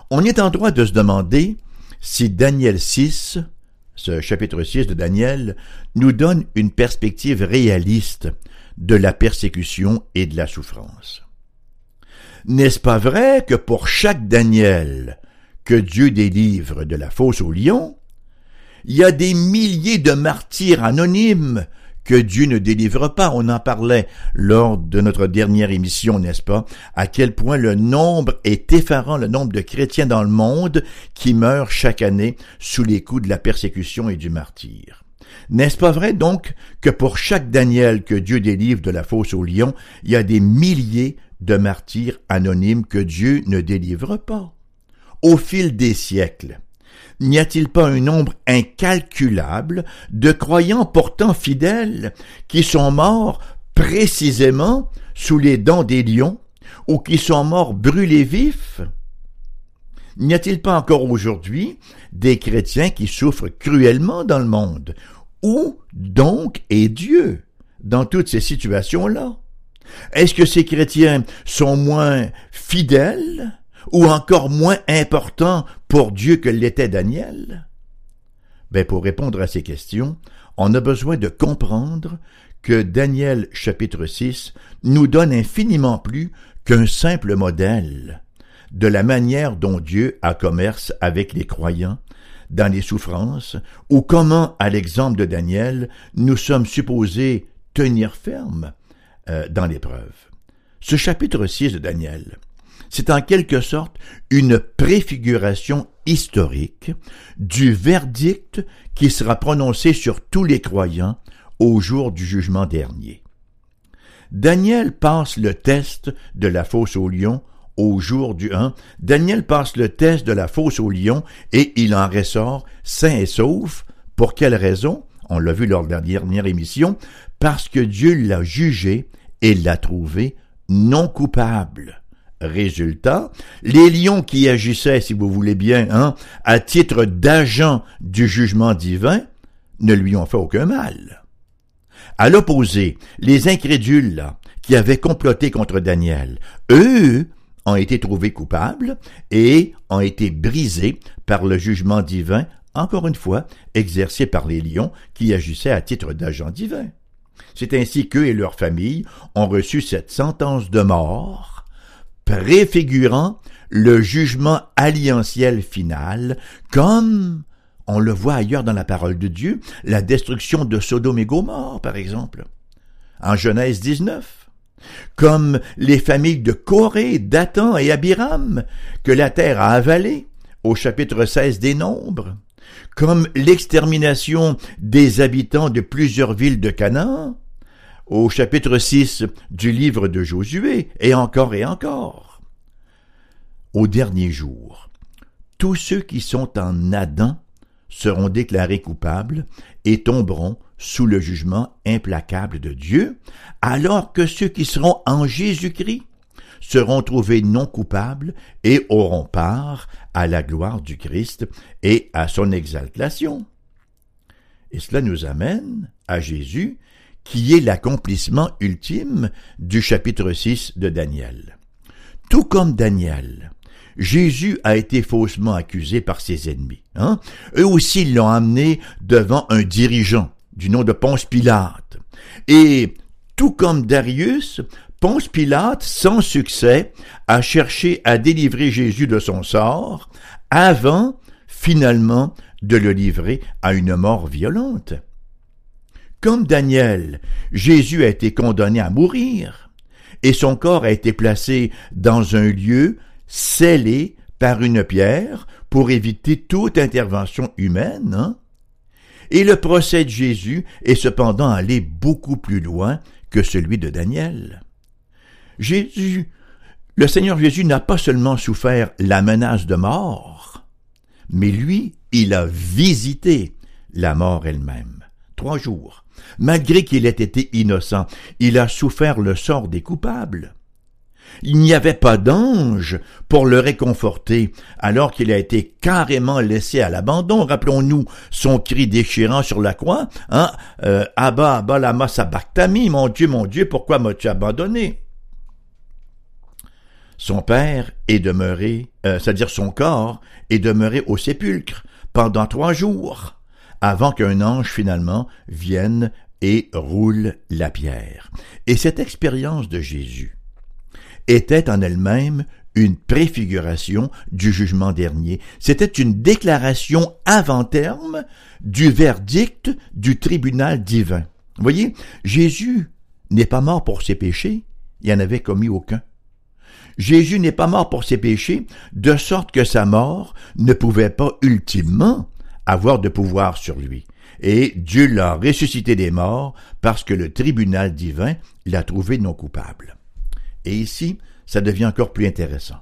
On 0.10 0.24
est 0.24 0.39
en 0.39 0.50
droit 0.50 0.71
de 0.71 0.86
se 0.86 0.91
demander 0.91 1.57
si 2.01 2.29
Daniel 2.29 2.79
6, 2.79 3.39
ce 3.95 4.21
chapitre 4.21 4.63
6 4.63 4.88
de 4.88 4.93
Daniel, 4.93 5.55
nous 5.95 6.12
donne 6.12 6.45
une 6.55 6.71
perspective 6.71 7.43
réaliste 7.43 8.29
de 8.77 8.95
la 8.95 9.13
persécution 9.13 10.03
et 10.15 10.25
de 10.25 10.36
la 10.36 10.48
souffrance. 10.48 11.24
N'est-ce 12.45 12.79
pas 12.79 12.98
vrai 12.98 13.45
que 13.48 13.55
pour 13.55 13.88
chaque 13.88 14.27
Daniel 14.27 15.19
que 15.63 15.75
Dieu 15.75 16.10
délivre 16.10 16.83
de 16.86 16.95
la 16.95 17.12
fosse 17.12 17.41
au 17.41 17.51
lion, 17.51 17.98
il 18.86 18.95
y 18.95 19.03
a 19.03 19.12
des 19.12 19.36
milliers 19.36 20.00
de 20.00 20.13
martyrs 20.13 20.83
anonymes 20.83 21.67
que 22.03 22.15
Dieu 22.15 22.46
ne 22.46 22.58
délivre 22.58 23.10
pas. 23.10 23.31
On 23.34 23.50
en 23.50 23.60
parlait 23.60 24.08
lors 24.34 24.77
de 24.77 25.01
notre 25.01 25.27
dernière 25.27 25.72
émission, 25.72 26.20
n'est-ce 26.20 26.41
pas, 26.41 26.65
à 26.96 27.08
quel 27.08 27.36
point 27.36 27.58
le 27.58 27.75
nombre 27.75 28.39
est 28.43 28.72
effarant, 28.74 29.17
le 29.17 29.27
nombre 29.27 29.53
de 29.53 29.62
chrétiens 29.62 30.05
dans 30.05 30.24
le 30.24 30.29
monde 30.29 30.84
qui 31.13 31.34
meurent 31.34 31.72
chaque 31.72 32.01
année 32.01 32.36
sous 32.60 32.84
les 32.84 33.03
coups 33.03 33.24
de 33.24 33.29
la 33.29 33.38
persécution 33.38 34.10
et 34.10 34.17
du 34.17 34.29
martyr. 34.29 35.03
N'est-ce 35.50 35.77
pas 35.77 35.91
vrai 35.91 36.13
donc 36.13 36.53
que 36.81 36.89
pour 36.89 37.17
chaque 37.17 37.50
Daniel 37.50 38.03
que 38.03 38.15
Dieu 38.15 38.39
délivre 38.39 38.81
de 38.81 38.91
la 38.91 39.03
fosse 39.03 39.34
au 39.34 39.43
lion, 39.43 39.74
il 40.03 40.12
y 40.12 40.15
a 40.15 40.24
des 40.24 40.39
milliers 40.39 41.17
de 41.39 41.58
martyrs 41.58 42.20
anonymes 42.29 42.86
que 42.86 42.98
Dieu 42.98 43.43
ne 43.48 43.62
délivre 43.62 44.17
pas? 44.17 44.53
Au 45.22 45.38
fil 45.38 45.75
des 45.75 45.93
siècles, 45.93 46.60
n'y 47.21 47.39
a-t-il 47.39 47.69
pas 47.69 47.87
un 47.87 48.01
nombre 48.01 48.33
incalculable 48.47 49.85
de 50.09 50.31
croyants 50.31 50.85
pourtant 50.85 51.33
fidèles 51.33 52.13
qui 52.47 52.63
sont 52.63 52.91
morts 52.91 53.39
précisément 53.75 54.89
sous 55.13 55.37
les 55.37 55.57
dents 55.57 55.83
des 55.83 56.03
lions 56.03 56.39
ou 56.87 56.99
qui 56.99 57.17
sont 57.17 57.43
morts 57.43 57.73
brûlés 57.73 58.23
vifs? 58.23 58.81
N'y 60.17 60.33
a-t-il 60.33 60.61
pas 60.61 60.77
encore 60.77 61.09
aujourd'hui 61.09 61.79
des 62.11 62.37
chrétiens 62.37 62.89
qui 62.89 63.07
souffrent 63.07 63.47
cruellement 63.47 64.23
dans 64.23 64.39
le 64.39 64.45
monde? 64.45 64.95
Où 65.41 65.79
donc 65.93 66.63
est 66.69 66.89
Dieu 66.89 67.43
dans 67.83 68.05
toutes 68.05 68.27
ces 68.27 68.41
situations-là? 68.41 69.37
Est-ce 70.13 70.33
que 70.33 70.45
ces 70.45 70.65
chrétiens 70.65 71.23
sont 71.45 71.75
moins 71.77 72.29
fidèles 72.51 73.60
ou 73.91 74.05
encore 74.05 74.50
moins 74.50 74.77
importants 74.88 75.65
pour 75.88 76.11
Dieu 76.11 76.38
que 76.38 76.50
l'était 76.50 76.89
Daniel? 76.89 77.67
Ben, 78.71 78.85
pour 78.85 79.03
répondre 79.03 79.41
à 79.41 79.47
ces 79.47 79.63
questions, 79.63 80.17
on 80.57 80.73
a 80.73 80.79
besoin 80.79 81.17
de 81.17 81.27
comprendre 81.27 82.19
que 82.61 82.81
Daniel 82.81 83.47
chapitre 83.51 84.05
6 84.05 84.53
nous 84.83 85.07
donne 85.07 85.33
infiniment 85.33 85.97
plus 85.97 86.31
qu'un 86.65 86.85
simple 86.85 87.35
modèle 87.35 88.21
de 88.71 88.88
la 88.88 89.03
manière 89.03 89.55
dont 89.57 89.79
Dieu 89.79 90.19
a 90.21 90.33
commerce 90.33 90.93
avec 91.01 91.33
les 91.33 91.45
croyants 91.45 91.97
dans 92.50 92.71
les 92.71 92.81
souffrances, 92.81 93.55
ou 93.89 94.01
comment, 94.01 94.55
à 94.59 94.69
l'exemple 94.69 95.17
de 95.17 95.25
Daniel, 95.25 95.89
nous 96.15 96.38
sommes 96.38 96.65
supposés 96.65 97.47
tenir 97.73 98.15
ferme 98.15 98.73
euh, 99.29 99.47
dans 99.50 99.65
l'épreuve. 99.65 100.13
Ce 100.81 100.97
chapitre 100.97 101.45
6 101.45 101.73
de 101.73 101.77
Daniel, 101.79 102.38
c'est 102.91 103.10
en 103.10 103.21
quelque 103.21 103.62
sorte 103.62 103.98
une 104.29 104.60
préfiguration 104.60 105.88
historique 106.05 106.91
du 107.38 107.74
verdict 107.74 108.63
qui 108.93 109.10
sera 109.10 109.38
prononcé 109.38 109.93
sur 109.93 110.21
tous 110.21 110.43
les 110.43 110.62
croyants 110.62 111.17
au 111.57 111.79
jour 111.79 112.12
du 112.12 112.25
jugement 112.25 112.67
dernier. 112.67 113.24
Daniel 114.31 114.91
passe 114.95 115.38
le 115.38 115.55
test 115.55 116.13
de 116.36 116.48
la 116.48 116.63
fosse 116.63 116.95
au 116.95 117.10
lion 117.10 117.41
au 117.77 118.00
jour 118.00 118.36
du 118.36 118.53
1, 118.53 118.74
Daniel 119.00 119.45
passe 119.45 119.75
le 119.75 119.89
test 119.89 120.25
de 120.27 120.33
la 120.33 120.48
fosse 120.48 120.79
au 120.79 120.89
lion 120.89 121.24
et 121.51 121.74
il 121.81 121.95
en 121.95 122.07
ressort 122.07 122.65
sain 122.83 123.15
et 123.17 123.25
sauf. 123.25 123.86
Pour 124.15 124.36
quelle 124.36 124.55
raison? 124.55 125.05
On 125.29 125.39
l'a 125.39 125.53
vu 125.53 125.65
lors 125.65 125.86
de 125.86 125.91
la 125.91 126.01
dernière 126.01 126.45
émission, 126.45 126.98
parce 127.39 127.69
que 127.69 127.79
Dieu 127.79 128.13
l'a 128.13 128.43
jugé 128.43 129.10
et 129.41 129.55
l'a 129.55 129.77
trouvé 129.77 130.36
non 130.69 131.07
coupable. 131.07 132.00
Résultat, 132.41 133.31
les 133.63 133.89
lions 133.89 134.21
qui 134.21 134.50
agissaient, 134.50 135.01
si 135.01 135.13
vous 135.13 135.31
voulez 135.31 135.55
bien, 135.55 135.88
hein, 135.91 136.15
à 136.43 136.60
titre 136.60 137.05
d'agent 137.05 137.83
du 138.01 138.27
jugement 138.27 138.74
divin, 138.74 139.21
ne 139.79 139.93
lui 139.93 140.15
ont 140.15 140.25
fait 140.25 140.38
aucun 140.38 140.65
mal. 140.65 141.24
À 142.17 142.29
l'opposé, 142.29 142.98
les 143.19 143.48
incrédules, 143.48 144.25
qui 144.62 144.75
avaient 144.75 144.98
comploté 144.98 145.51
contre 145.51 145.79
Daniel, 145.79 146.39
eux, 146.71 147.27
ont 147.65 147.75
été 147.75 148.00
trouvés 148.00 148.31
coupables 148.31 148.98
et 149.29 149.74
ont 149.89 150.00
été 150.00 150.31
brisés 150.31 151.00
par 151.25 151.46
le 151.46 151.57
jugement 151.57 152.01
divin, 152.01 152.46
encore 152.74 153.07
une 153.07 153.15
fois, 153.15 153.48
exercé 153.74 154.25
par 154.25 154.48
les 154.48 154.61
lions 154.61 154.92
qui 155.13 155.33
agissaient 155.33 155.72
à 155.72 155.81
titre 155.81 156.13
d'agents 156.13 156.51
divins. 156.51 156.89
C'est 157.55 157.74
ainsi 157.74 158.07
qu'eux 158.07 158.27
et 158.27 158.33
leurs 158.33 158.55
familles 158.55 159.05
ont 159.35 159.48
reçu 159.48 159.81
cette 159.81 160.11
sentence 160.11 160.70
de 160.70 160.81
mort, 160.81 161.60
préfigurant 162.25 163.40
le 163.70 164.01
jugement 164.01 164.62
alliantiel 164.75 165.62
final, 165.62 166.38
comme 166.72 167.44
on 167.88 168.00
le 168.00 168.12
voit 168.12 168.36
ailleurs 168.36 168.64
dans 168.64 168.74
la 168.74 168.84
parole 168.84 169.18
de 169.18 169.27
Dieu, 169.27 169.60
la 169.84 170.01
destruction 170.01 170.66
de 170.66 170.79
Sodome 170.79 171.20
et 171.20 171.25
Gomorre, 171.25 171.81
par 171.81 171.96
exemple, 171.96 172.46
en 173.22 173.36
Genèse 173.36 173.79
19 173.79 174.42
comme 175.16 175.60
les 175.77 176.00
familles 176.00 176.40
de 176.40 176.53
Corée, 176.53 177.20
Dathan 177.20 177.77
et 177.77 177.92
Abiram, 177.92 178.64
que 179.03 179.12
la 179.12 179.29
terre 179.29 179.62
a 179.62 179.74
avalé 179.74 180.27
au 180.64 180.75
chapitre 180.75 181.25
16 181.25 181.60
des 181.60 181.75
Nombres, 181.75 182.38
comme 182.96 183.27
l'extermination 183.36 184.57
des 184.79 185.22
habitants 185.22 185.70
de 185.70 185.81
plusieurs 185.81 186.34
villes 186.34 186.60
de 186.60 186.70
Canaan, 186.70 187.38
au 188.11 188.29
chapitre 188.29 188.77
6 188.77 189.24
du 189.51 189.71
livre 189.71 190.09
de 190.09 190.21
Josué, 190.21 190.89
et 191.00 191.13
encore 191.13 191.55
et 191.55 191.63
encore. 191.63 192.41
Au 193.74 193.87
dernier 193.87 194.31
jour, 194.31 194.89
tous 195.57 195.75
ceux 195.75 196.01
qui 196.01 196.19
sont 196.19 196.59
en 196.59 196.91
Adam 196.91 197.37
seront 197.87 198.27
déclarés 198.27 198.81
coupables 198.81 199.45
et 199.85 200.03
tomberont 200.03 200.57
sous 200.77 201.05
le 201.05 201.21
jugement 201.21 201.77
implacable 201.87 202.59
de 202.59 202.74
Dieu, 202.74 203.17
alors 203.61 204.11
que 204.11 204.25
ceux 204.25 204.50
qui 204.50 204.65
seront 204.65 205.01
en 205.05 205.25
Jésus-Christ 205.25 206.03
seront 206.59 207.03
trouvés 207.03 207.41
non 207.41 207.65
coupables 207.65 208.33
et 208.65 208.85
auront 208.89 209.24
part 209.24 209.87
à 210.13 210.27
la 210.27 210.43
gloire 210.43 210.81
du 210.81 210.97
Christ 210.97 211.47
et 211.81 212.09
à 212.11 212.27
son 212.27 212.51
exaltation. 212.51 213.45
Et 214.71 214.79
cela 214.79 215.00
nous 215.00 215.24
amène 215.24 215.89
à 216.09 216.19
Jésus, 216.19 216.77
qui 217.24 217.55
est 217.55 217.60
l'accomplissement 217.60 218.51
ultime 218.60 219.29
du 219.60 219.81
chapitre 219.81 220.34
6 220.34 220.74
de 220.77 220.90
Daniel. 220.90 221.57
Tout 222.29 222.44
comme 222.44 222.75
Daniel, 222.75 223.51
Jésus 223.98 224.60
a 224.64 224.75
été 224.75 225.01
faussement 225.01 225.53
accusé 225.53 226.01
par 226.01 226.22
ses 226.22 226.50
ennemis. 226.50 226.84
Hein? 226.96 227.20
Eux 227.57 227.66
aussi 227.66 228.05
l'ont 228.05 228.29
amené 228.29 228.79
devant 229.01 229.46
un 229.50 229.64
dirigeant 229.64 230.31
du 230.55 230.70
nom 230.70 230.84
de 230.84 230.92
Ponce 230.92 231.25
Pilate. 231.25 231.98
Et 232.48 232.94
tout 233.36 233.51
comme 233.51 233.86
Darius, 233.86 234.62
Ponce 235.00 235.27
Pilate, 235.27 235.84
sans 235.84 236.22
succès, 236.22 236.94
a 237.27 237.42
cherché 237.42 238.01
à 238.03 238.18
délivrer 238.18 238.72
Jésus 238.72 239.07
de 239.07 239.20
son 239.20 239.44
sort 239.44 240.10
avant, 240.50 241.20
finalement, 241.48 242.36
de 242.62 242.77
le 242.77 242.92
livrer 242.92 243.42
à 243.62 243.74
une 243.74 243.96
mort 243.96 244.27
violente. 244.27 244.94
Comme 246.22 246.46
Daniel, 246.46 247.20
Jésus 247.51 248.03
a 248.03 248.07
été 248.07 248.31
condamné 248.31 248.79
à 248.79 248.92
mourir, 248.92 249.72
et 250.22 250.34
son 250.34 250.55
corps 250.55 250.84
a 250.84 250.92
été 250.92 251.14
placé 251.14 251.72
dans 251.92 252.36
un 252.36 252.51
lieu 252.51 253.00
scellé 253.25 254.16
par 254.38 254.62
une 254.62 254.84
pierre 254.84 255.48
pour 255.72 255.90
éviter 255.90 256.40
toute 256.40 256.77
intervention 256.77 257.51
humaine, 257.57 258.14
hein? 258.16 258.38
Et 259.31 259.44
le 259.44 259.55
procès 259.55 260.03
de 260.03 260.10
Jésus 260.10 260.66
est 260.84 260.96
cependant 260.96 261.50
allé 261.50 261.79
beaucoup 261.79 262.38
plus 262.38 262.60
loin 262.60 263.00
que 263.29 263.42
celui 263.42 263.77
de 263.77 263.90
Daniel. 263.90 264.62
Jésus, 265.57 266.29
le 266.96 267.07
Seigneur 267.07 267.40
Jésus 267.40 267.64
n'a 267.64 267.79
pas 267.79 267.98
seulement 267.98 268.38
souffert 268.38 268.92
la 269.00 269.22
menace 269.22 269.66
de 269.66 269.75
mort, 269.75 270.66
mais 271.29 271.50
lui, 271.50 271.96
il 272.12 272.34
a 272.34 272.46
visité 272.46 273.55
la 273.94 274.14
mort 274.14 274.46
elle-même. 274.46 275.05
Trois 275.36 275.57
jours. 275.57 276.03
Malgré 276.40 276.84
qu'il 276.84 277.05
ait 277.05 277.10
été 277.10 277.50
innocent, 277.53 278.05
il 278.40 278.57
a 278.57 278.68
souffert 278.68 279.20
le 279.20 279.36
sort 279.36 279.68
des 279.68 279.81
coupables. 279.81 280.53
Il 281.44 281.60
n'y 281.60 281.74
avait 281.74 281.94
pas 281.94 282.18
d'ange 282.18 283.00
pour 283.29 283.46
le 283.46 283.60
réconforter, 283.60 284.51
alors 284.77 285.12
qu'il 285.12 285.31
a 285.31 285.38
été 285.38 285.74
carrément 285.81 286.40
laissé 286.40 286.81
à 286.81 286.90
l'abandon. 286.90 287.46
Rappelons-nous 287.46 288.05
son 288.29 288.60
cri 288.60 288.88
déchirant 288.88 289.42
sur 289.42 289.62
la 289.62 289.74
croix, 289.74 290.10
hein, 290.29 290.51
euh, 290.84 291.05
Abba, 291.16 291.57
Abba, 291.57 291.79
lama 291.79 292.07
mon 292.90 293.07
Dieu, 293.07 293.27
mon 293.27 293.46
Dieu, 293.46 293.68
pourquoi 293.68 294.00
m'as-tu 294.00 294.27
abandonné? 294.27 295.01
Son 297.18 297.42
père 297.42 297.92
est 298.07 298.20
demeuré, 298.20 298.88
euh, 299.05 299.20
c'est-à-dire 299.20 299.50
son 299.50 299.70
corps, 299.70 300.22
est 300.50 300.60
demeuré 300.60 301.03
au 301.05 301.18
sépulcre 301.18 301.84
pendant 302.14 302.48
trois 302.48 302.74
jours, 302.74 303.40
avant 303.81 304.11
qu'un 304.11 304.41
ange 304.41 304.72
finalement 304.72 305.27
vienne 305.48 306.11
et 306.41 306.70
roule 306.74 307.35
la 307.50 307.70
pierre. 307.70 308.31
Et 308.67 308.77
cette 308.77 309.00
expérience 309.00 309.70
de 309.70 309.81
Jésus, 309.81 310.37
était 311.27 311.70
en 311.70 311.81
elle-même 311.81 312.46
une 312.75 312.96
préfiguration 312.96 314.09
du 314.31 314.53
jugement 314.53 314.94
dernier. 314.94 315.39
C'était 315.59 315.85
une 315.85 316.22
déclaration 316.22 317.15
avant 317.25 317.63
terme 317.63 318.24
du 318.61 318.89
verdict 318.89 319.72
du 319.94 320.20
tribunal 320.20 320.83
divin. 320.83 321.25
Vous 321.57 321.63
voyez, 321.63 321.94
Jésus 322.24 322.89
n'est 323.29 323.46
pas 323.46 323.61
mort 323.61 323.83
pour 323.83 324.01
ses 324.01 324.15
péchés, 324.15 324.63
il 325.01 325.07
n'y 325.07 325.13
en 325.13 325.20
avait 325.20 325.41
commis 325.41 325.70
aucun. 325.70 326.01
Jésus 326.98 327.39
n'est 327.39 327.51
pas 327.51 327.67
mort 327.67 327.89
pour 327.89 328.03
ses 328.03 328.17
péchés, 328.17 328.67
de 328.94 329.17
sorte 329.17 329.51
que 329.51 329.63
sa 329.63 329.85
mort 329.85 330.33
ne 330.57 330.74
pouvait 330.74 331.09
pas 331.09 331.37
ultimement 331.41 332.29
avoir 332.65 333.00
de 333.00 333.09
pouvoir 333.09 333.57
sur 333.57 333.77
lui. 333.77 334.05
et 334.39 334.74
Dieu 334.75 335.07
l'a 335.07 335.35
ressuscité 335.35 335.95
des 335.95 336.09
morts 336.09 336.55
parce 336.81 337.03
que 337.03 337.13
le 337.13 337.31
tribunal 337.31 337.93
divin 337.93 338.35
l'a 338.65 338.83
trouvé 338.83 339.17
non 339.17 339.33
coupable. 339.33 339.97
Et 340.65 340.75
ici, 340.75 341.17
ça 341.45 341.61
devient 341.61 341.87
encore 341.87 342.13
plus 342.13 342.27
intéressant. 342.27 342.81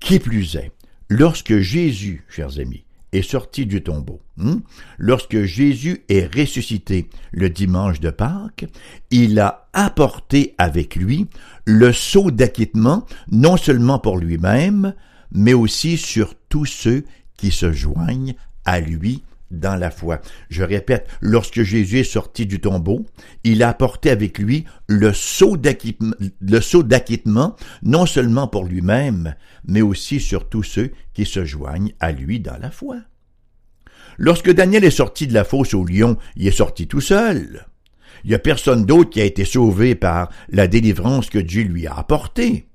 Qui 0.00 0.18
plus 0.18 0.56
est, 0.56 0.72
lorsque 1.08 1.58
Jésus, 1.58 2.24
chers 2.28 2.58
amis, 2.58 2.84
est 3.12 3.22
sorti 3.22 3.66
du 3.66 3.82
tombeau, 3.82 4.20
hein, 4.38 4.60
lorsque 4.98 5.42
Jésus 5.44 6.04
est 6.08 6.32
ressuscité 6.34 7.08
le 7.32 7.48
dimanche 7.48 8.00
de 8.00 8.10
Pâques, 8.10 8.66
il 9.10 9.40
a 9.40 9.68
apporté 9.72 10.54
avec 10.58 10.94
lui 10.96 11.26
le 11.64 11.92
sceau 11.92 12.30
d'acquittement 12.30 13.06
non 13.30 13.56
seulement 13.56 13.98
pour 13.98 14.18
lui-même, 14.18 14.94
mais 15.32 15.54
aussi 15.54 15.96
sur 15.96 16.34
tous 16.48 16.66
ceux 16.66 17.04
qui 17.36 17.50
se 17.50 17.72
joignent 17.72 18.34
à 18.70 18.80
lui 18.80 19.22
dans 19.50 19.76
la 19.76 19.90
foi. 19.90 20.20
Je 20.50 20.62
répète, 20.62 21.08
lorsque 21.20 21.62
Jésus 21.62 22.00
est 22.00 22.04
sorti 22.04 22.46
du 22.46 22.60
tombeau, 22.60 23.06
il 23.44 23.62
a 23.62 23.70
apporté 23.70 24.10
avec 24.10 24.38
lui 24.38 24.64
le 24.86 25.12
sceau 25.12 25.56
d'acquittement, 25.56 27.56
non 27.82 28.06
seulement 28.06 28.46
pour 28.46 28.64
lui-même, 28.64 29.34
mais 29.66 29.80
aussi 29.80 30.20
sur 30.20 30.48
tous 30.48 30.62
ceux 30.62 30.90
qui 31.14 31.24
se 31.24 31.44
joignent 31.44 31.92
à 31.98 32.12
lui 32.12 32.40
dans 32.40 32.58
la 32.58 32.70
foi. 32.70 32.96
Lorsque 34.18 34.52
Daniel 34.52 34.84
est 34.84 34.90
sorti 34.90 35.26
de 35.26 35.34
la 35.34 35.44
fosse 35.44 35.74
au 35.74 35.84
lion, 35.84 36.18
il 36.36 36.46
est 36.46 36.50
sorti 36.50 36.86
tout 36.86 37.00
seul. 37.00 37.66
Il 38.24 38.30
n'y 38.30 38.34
a 38.34 38.40
personne 38.40 38.84
d'autre 38.84 39.10
qui 39.10 39.20
a 39.20 39.24
été 39.24 39.44
sauvé 39.44 39.94
par 39.94 40.28
la 40.48 40.66
délivrance 40.66 41.30
que 41.30 41.38
Dieu 41.38 41.62
lui 41.62 41.86
a 41.86 41.94
apportée. 41.94 42.66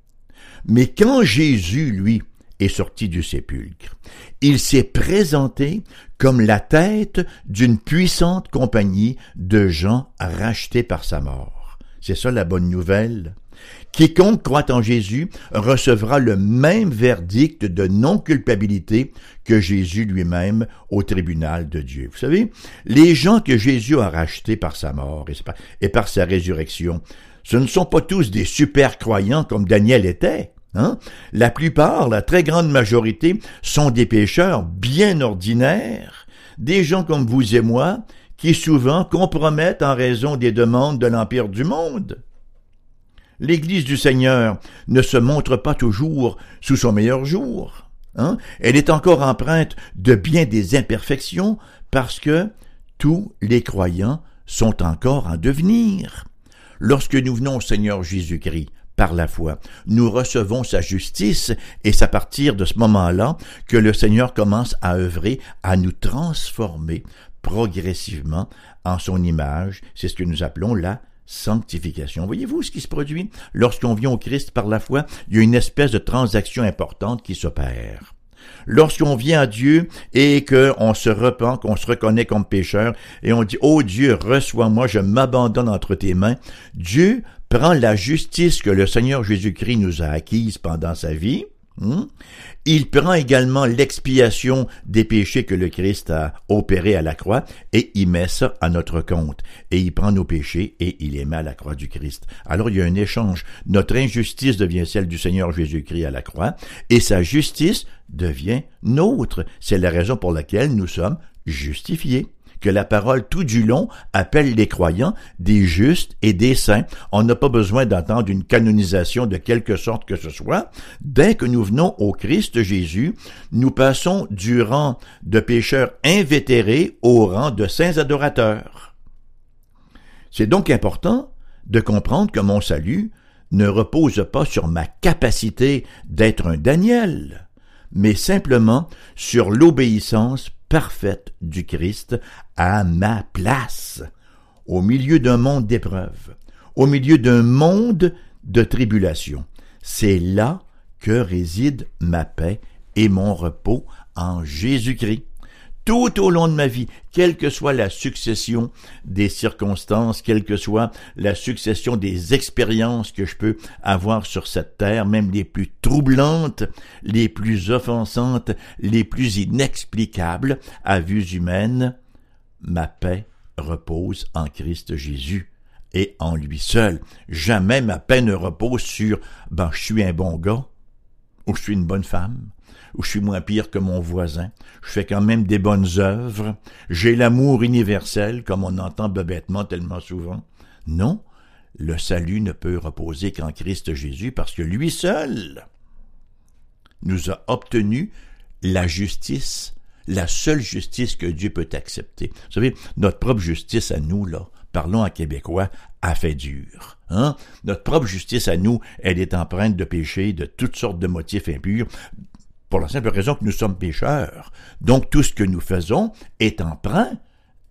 Mais 0.65 0.87
quand 0.87 1.23
Jésus, 1.23 1.91
lui, 1.91 2.21
est 2.59 2.69
sorti 2.69 3.09
du 3.09 3.23
sépulcre. 3.23 3.97
Il 4.45 4.59
s'est 4.59 4.83
présenté 4.83 5.83
comme 6.17 6.41
la 6.41 6.59
tête 6.59 7.25
d'une 7.45 7.79
puissante 7.79 8.49
compagnie 8.49 9.15
de 9.37 9.69
gens 9.69 10.09
rachetés 10.19 10.83
par 10.83 11.05
sa 11.05 11.21
mort. 11.21 11.79
C'est 12.01 12.17
ça 12.17 12.29
la 12.29 12.43
bonne 12.43 12.69
nouvelle. 12.69 13.35
Quiconque 13.93 14.43
croit 14.43 14.69
en 14.69 14.81
Jésus 14.81 15.29
recevra 15.53 16.19
le 16.19 16.35
même 16.35 16.89
verdict 16.89 17.63
de 17.63 17.87
non-culpabilité 17.87 19.13
que 19.45 19.61
Jésus 19.61 20.03
lui-même 20.03 20.67
au 20.89 21.03
tribunal 21.03 21.69
de 21.69 21.79
Dieu. 21.79 22.09
Vous 22.11 22.17
savez, 22.17 22.51
les 22.83 23.15
gens 23.15 23.39
que 23.39 23.57
Jésus 23.57 23.97
a 23.97 24.09
rachetés 24.09 24.57
par 24.57 24.75
sa 24.75 24.91
mort 24.91 25.25
et 25.79 25.87
par 25.87 26.09
sa 26.09 26.25
résurrection, 26.25 27.01
ce 27.45 27.55
ne 27.55 27.67
sont 27.67 27.85
pas 27.85 28.01
tous 28.01 28.29
des 28.29 28.43
super 28.43 28.97
croyants 28.97 29.45
comme 29.45 29.63
Daniel 29.63 30.05
était. 30.05 30.51
Hein? 30.75 30.97
La 31.31 31.49
plupart, 31.49 32.09
la 32.09 32.21
très 32.21 32.43
grande 32.43 32.69
majorité, 32.69 33.39
sont 33.61 33.91
des 33.91 34.05
pécheurs 34.05 34.63
bien 34.63 35.21
ordinaires, 35.21 36.25
des 36.57 36.83
gens 36.83 37.03
comme 37.03 37.25
vous 37.25 37.55
et 37.55 37.61
moi, 37.61 38.05
qui 38.37 38.53
souvent 38.53 39.05
compromettent 39.05 39.83
en 39.83 39.95
raison 39.95 40.35
des 40.35 40.51
demandes 40.51 40.99
de 40.99 41.07
l'Empire 41.07 41.49
du 41.49 41.63
monde. 41.63 42.23
L'Église 43.39 43.85
du 43.85 43.97
Seigneur 43.97 44.59
ne 44.87 45.01
se 45.01 45.17
montre 45.17 45.57
pas 45.57 45.75
toujours 45.75 46.37
sous 46.61 46.77
son 46.77 46.91
meilleur 46.91 47.25
jour. 47.25 47.89
Hein? 48.15 48.37
Elle 48.59 48.75
est 48.75 48.89
encore 48.89 49.21
empreinte 49.21 49.75
de 49.95 50.15
bien 50.15 50.45
des 50.45 50.75
imperfections 50.75 51.57
parce 51.91 52.19
que 52.19 52.49
tous 52.97 53.33
les 53.41 53.61
croyants 53.61 54.21
sont 54.45 54.83
encore 54.83 55.27
en 55.27 55.37
devenir. 55.37 56.25
Lorsque 56.79 57.15
nous 57.15 57.35
venons 57.35 57.57
au 57.57 57.61
Seigneur 57.61 58.03
Jésus-Christ, 58.03 58.69
par 58.95 59.13
la 59.13 59.27
foi. 59.27 59.59
Nous 59.87 60.09
recevons 60.09 60.63
sa 60.63 60.81
justice 60.81 61.51
et 61.83 61.91
c'est 61.91 62.05
à 62.05 62.07
partir 62.07 62.55
de 62.55 62.65
ce 62.65 62.77
moment-là 62.79 63.37
que 63.67 63.77
le 63.77 63.93
Seigneur 63.93 64.33
commence 64.33 64.75
à 64.81 64.95
œuvrer, 64.95 65.39
à 65.63 65.77
nous 65.77 65.91
transformer 65.91 67.03
progressivement 67.41 68.49
en 68.85 68.99
son 68.99 69.23
image. 69.23 69.81
C'est 69.95 70.07
ce 70.07 70.15
que 70.15 70.23
nous 70.23 70.43
appelons 70.43 70.75
la 70.75 71.01
sanctification. 71.25 72.25
Voyez-vous 72.25 72.63
ce 72.63 72.71
qui 72.71 72.81
se 72.81 72.87
produit? 72.87 73.29
Lorsqu'on 73.53 73.93
vient 73.93 74.11
au 74.11 74.17
Christ 74.17 74.51
par 74.51 74.67
la 74.67 74.79
foi? 74.79 75.05
Il 75.29 75.37
y 75.37 75.39
a 75.39 75.43
une 75.43 75.55
espèce 75.55 75.91
de 75.91 75.97
transaction 75.97 76.63
importante 76.63 77.23
qui 77.23 77.35
s'opère. 77.35 78.13
Lorsqu'on 78.65 79.15
vient 79.15 79.41
à 79.41 79.47
Dieu 79.47 79.87
et 80.13 80.43
qu'on 80.45 80.93
se 80.93 81.09
repent, 81.09 81.57
qu'on 81.61 81.75
se 81.75 81.87
reconnaît 81.87 82.25
comme 82.25 82.45
pécheur 82.45 82.93
et 83.21 83.33
on 83.33 83.43
dit, 83.43 83.57
oh 83.61 83.83
Dieu, 83.83 84.17
reçois-moi, 84.21 84.87
je 84.87 84.99
m'abandonne 84.99 85.69
entre 85.69 85.95
tes 85.95 86.13
mains, 86.13 86.35
Dieu 86.73 87.23
prend 87.53 87.73
la 87.73 87.95
justice 87.95 88.63
que 88.63 88.71
le 88.71 88.87
Seigneur 88.87 89.23
Jésus-Christ 89.23 89.77
nous 89.77 90.01
a 90.01 90.07
acquise 90.07 90.57
pendant 90.57 90.95
sa 90.95 91.13
vie, 91.13 91.45
hmm? 91.77 92.05
il 92.65 92.89
prend 92.89 93.13
également 93.13 93.65
l'expiation 93.65 94.67
des 94.87 95.03
péchés 95.03 95.43
que 95.43 95.53
le 95.53 95.69
Christ 95.69 96.09
a 96.09 96.33
opérés 96.49 96.95
à 96.95 97.03
la 97.03 97.13
croix 97.13 97.45
et 97.71 97.91
il 97.93 98.07
met 98.07 98.27
ça 98.27 98.55
à 98.59 98.69
notre 98.69 99.01
compte. 99.01 99.43
Et 99.69 99.77
il 99.79 99.91
prend 99.91 100.11
nos 100.11 100.23
péchés 100.23 100.75
et 100.79 100.97
il 100.99 101.11
les 101.11 101.25
met 101.25 101.35
à 101.35 101.43
la 101.43 101.53
croix 101.53 101.75
du 101.75 101.89
Christ. 101.89 102.25
Alors 102.47 102.71
il 102.71 102.77
y 102.77 102.81
a 102.81 102.85
un 102.85 102.95
échange. 102.95 103.45
Notre 103.67 103.97
injustice 103.97 104.57
devient 104.57 104.87
celle 104.87 105.07
du 105.07 105.19
Seigneur 105.19 105.51
Jésus-Christ 105.51 106.05
à 106.05 106.11
la 106.11 106.23
croix 106.23 106.55
et 106.89 106.99
sa 106.99 107.21
justice 107.21 107.85
devient 108.09 108.63
nôtre. 108.81 109.45
C'est 109.59 109.77
la 109.77 109.91
raison 109.91 110.17
pour 110.17 110.31
laquelle 110.31 110.73
nous 110.73 110.87
sommes 110.87 111.19
justifiés 111.45 112.25
que 112.63 112.69
la 112.69 112.85
parole 112.85 113.27
tout 113.27 113.43
du 113.43 113.63
long 113.63 113.89
appelle 114.13 114.55
les 114.55 114.67
croyants 114.67 115.13
des 115.37 115.65
justes 115.65 116.15
et 116.21 116.31
des 116.31 116.55
saints. 116.55 116.85
On 117.11 117.21
n'a 117.21 117.35
pas 117.35 117.49
besoin 117.49 117.85
d'attendre 117.85 118.29
une 118.29 118.45
canonisation 118.45 119.25
de 119.25 119.35
quelque 119.35 119.75
sorte 119.75 120.05
que 120.05 120.15
ce 120.15 120.29
soit. 120.29 120.71
Dès 121.01 121.35
que 121.35 121.45
nous 121.45 121.61
venons 121.61 121.93
au 121.97 122.13
Christ 122.13 122.63
Jésus, 122.63 123.15
nous 123.51 123.69
passons 123.69 124.27
du 124.31 124.61
rang 124.61 124.97
de 125.23 125.41
pécheurs 125.41 125.91
invétérés 126.05 126.97
au 127.01 127.27
rang 127.27 127.51
de 127.51 127.67
saints 127.67 127.97
adorateurs. 127.97 128.95
C'est 130.31 130.47
donc 130.47 130.69
important 130.69 131.33
de 131.67 131.81
comprendre 131.81 132.31
que 132.31 132.39
mon 132.39 132.61
salut 132.61 133.11
ne 133.51 133.67
repose 133.67 134.25
pas 134.31 134.45
sur 134.45 134.69
ma 134.69 134.85
capacité 134.85 135.85
d'être 136.05 136.47
un 136.47 136.57
Daniel, 136.57 137.49
mais 137.91 138.15
simplement 138.15 138.87
sur 139.17 139.51
l'obéissance 139.51 140.49
parfaite 140.73 141.35
du 141.39 141.67
Christ 141.67 142.19
à 142.57 142.83
ma 142.83 143.21
place, 143.31 144.01
au 144.65 144.81
milieu 144.81 145.19
d'un 145.19 145.37
monde 145.37 145.67
d'épreuves, 145.67 146.33
au 146.75 146.87
milieu 146.87 147.19
d'un 147.19 147.43
monde 147.43 148.15
de 148.43 148.63
tribulation. 148.63 149.45
C'est 149.83 150.17
là 150.17 150.63
que 150.99 151.11
réside 151.11 151.87
ma 151.99 152.25
paix 152.25 152.59
et 152.95 153.07
mon 153.07 153.35
repos 153.35 153.85
en 154.15 154.43
Jésus-Christ 154.43 155.27
tout 155.85 156.19
au 156.19 156.29
long 156.29 156.47
de 156.47 156.53
ma 156.53 156.67
vie, 156.67 156.87
quelle 157.11 157.35
que 157.35 157.49
soit 157.49 157.73
la 157.73 157.89
succession 157.89 158.71
des 159.05 159.29
circonstances, 159.29 160.21
quelle 160.21 160.43
que 160.43 160.57
soit 160.57 160.91
la 161.15 161.35
succession 161.35 161.97
des 161.97 162.33
expériences 162.33 163.11
que 163.11 163.25
je 163.25 163.35
peux 163.35 163.57
avoir 163.81 164.25
sur 164.25 164.47
cette 164.47 164.77
terre, 164.77 165.05
même 165.05 165.31
les 165.31 165.43
plus 165.43 165.71
troublantes, 165.81 166.63
les 167.01 167.29
plus 167.29 167.71
offensantes, 167.71 168.51
les 168.79 169.03
plus 169.03 169.37
inexplicables 169.37 170.59
à 170.83 170.99
vues 170.99 171.33
humaines, 171.33 171.95
ma 172.61 172.87
paix 172.87 173.25
repose 173.57 174.25
en 174.33 174.45
Christ 174.45 174.95
Jésus 174.95 175.51
et 175.93 176.15
en 176.19 176.35
lui 176.35 176.59
seul. 176.59 177.01
Jamais 177.29 177.81
ma 177.81 177.99
paix 177.99 178.21
ne 178.21 178.33
repose 178.33 178.81
sur 178.81 179.19
ben 179.51 179.69
je 179.73 179.83
suis 179.83 180.03
un 180.03 180.13
bon 180.13 180.37
gars 180.37 180.65
ou 181.45 181.55
je 181.55 181.61
suis 181.61 181.73
une 181.73 181.85
bonne 181.85 182.03
femme 182.03 182.49
ou 182.95 183.03
je 183.03 183.09
suis 183.09 183.19
moins 183.21 183.41
pire 183.41 183.69
que 183.69 183.79
mon 183.79 183.99
voisin. 183.99 184.51
Je 184.83 184.91
fais 184.91 185.05
quand 185.05 185.21
même 185.21 185.45
des 185.45 185.59
bonnes 185.59 185.87
œuvres. 185.97 186.55
J'ai 186.89 187.15
l'amour 187.15 187.63
universel, 187.63 188.43
comme 188.43 188.63
on 188.63 188.77
entend 188.77 189.09
bébêtement 189.09 189.65
tellement 189.65 189.99
souvent. 189.99 190.43
Non, 190.87 191.23
le 191.77 191.97
salut 191.97 192.41
ne 192.41 192.51
peut 192.51 192.77
reposer 192.77 193.31
qu'en 193.31 193.51
Christ 193.51 193.93
Jésus 193.93 194.31
parce 194.31 194.53
que 194.53 194.61
lui 194.61 194.91
seul 194.91 195.65
nous 197.01 197.29
a 197.29 197.43
obtenu 197.47 198.11
la 198.61 198.87
justice, 198.87 199.75
la 200.07 200.27
seule 200.27 200.61
justice 200.61 201.15
que 201.15 201.25
Dieu 201.25 201.49
peut 201.49 201.69
accepter. 201.73 202.31
Vous 202.33 202.51
savez, 202.51 202.75
notre 202.97 203.19
propre 203.19 203.41
justice 203.41 203.91
à 203.91 203.99
nous, 203.99 204.25
là, 204.25 204.47
parlons 204.71 205.03
en 205.03 205.09
québécois, 205.09 205.69
a 206.01 206.15
fait 206.15 206.35
dur. 206.35 206.97
Hein? 207.09 207.35
Notre 207.63 207.83
propre 207.83 208.05
justice 208.05 208.47
à 208.47 208.57
nous, 208.57 208.79
elle 208.99 209.19
est 209.19 209.33
empreinte 209.33 209.75
de 209.75 209.83
péchés, 209.83 210.33
de 210.33 210.45
toutes 210.45 210.75
sortes 210.75 210.99
de 210.99 211.07
motifs 211.07 211.47
impurs, 211.49 211.87
pour 212.73 212.79
la 212.79 212.87
simple 212.87 213.09
raison 213.09 213.35
que 213.35 213.45
nous 213.45 213.51
sommes 213.51 213.77
pécheurs. 213.77 214.51
Donc 214.81 215.11
tout 215.11 215.21
ce 215.21 215.31
que 215.31 215.43
nous 215.43 215.59
faisons 215.59 216.11
est 216.39 216.59
emprunt 216.59 217.11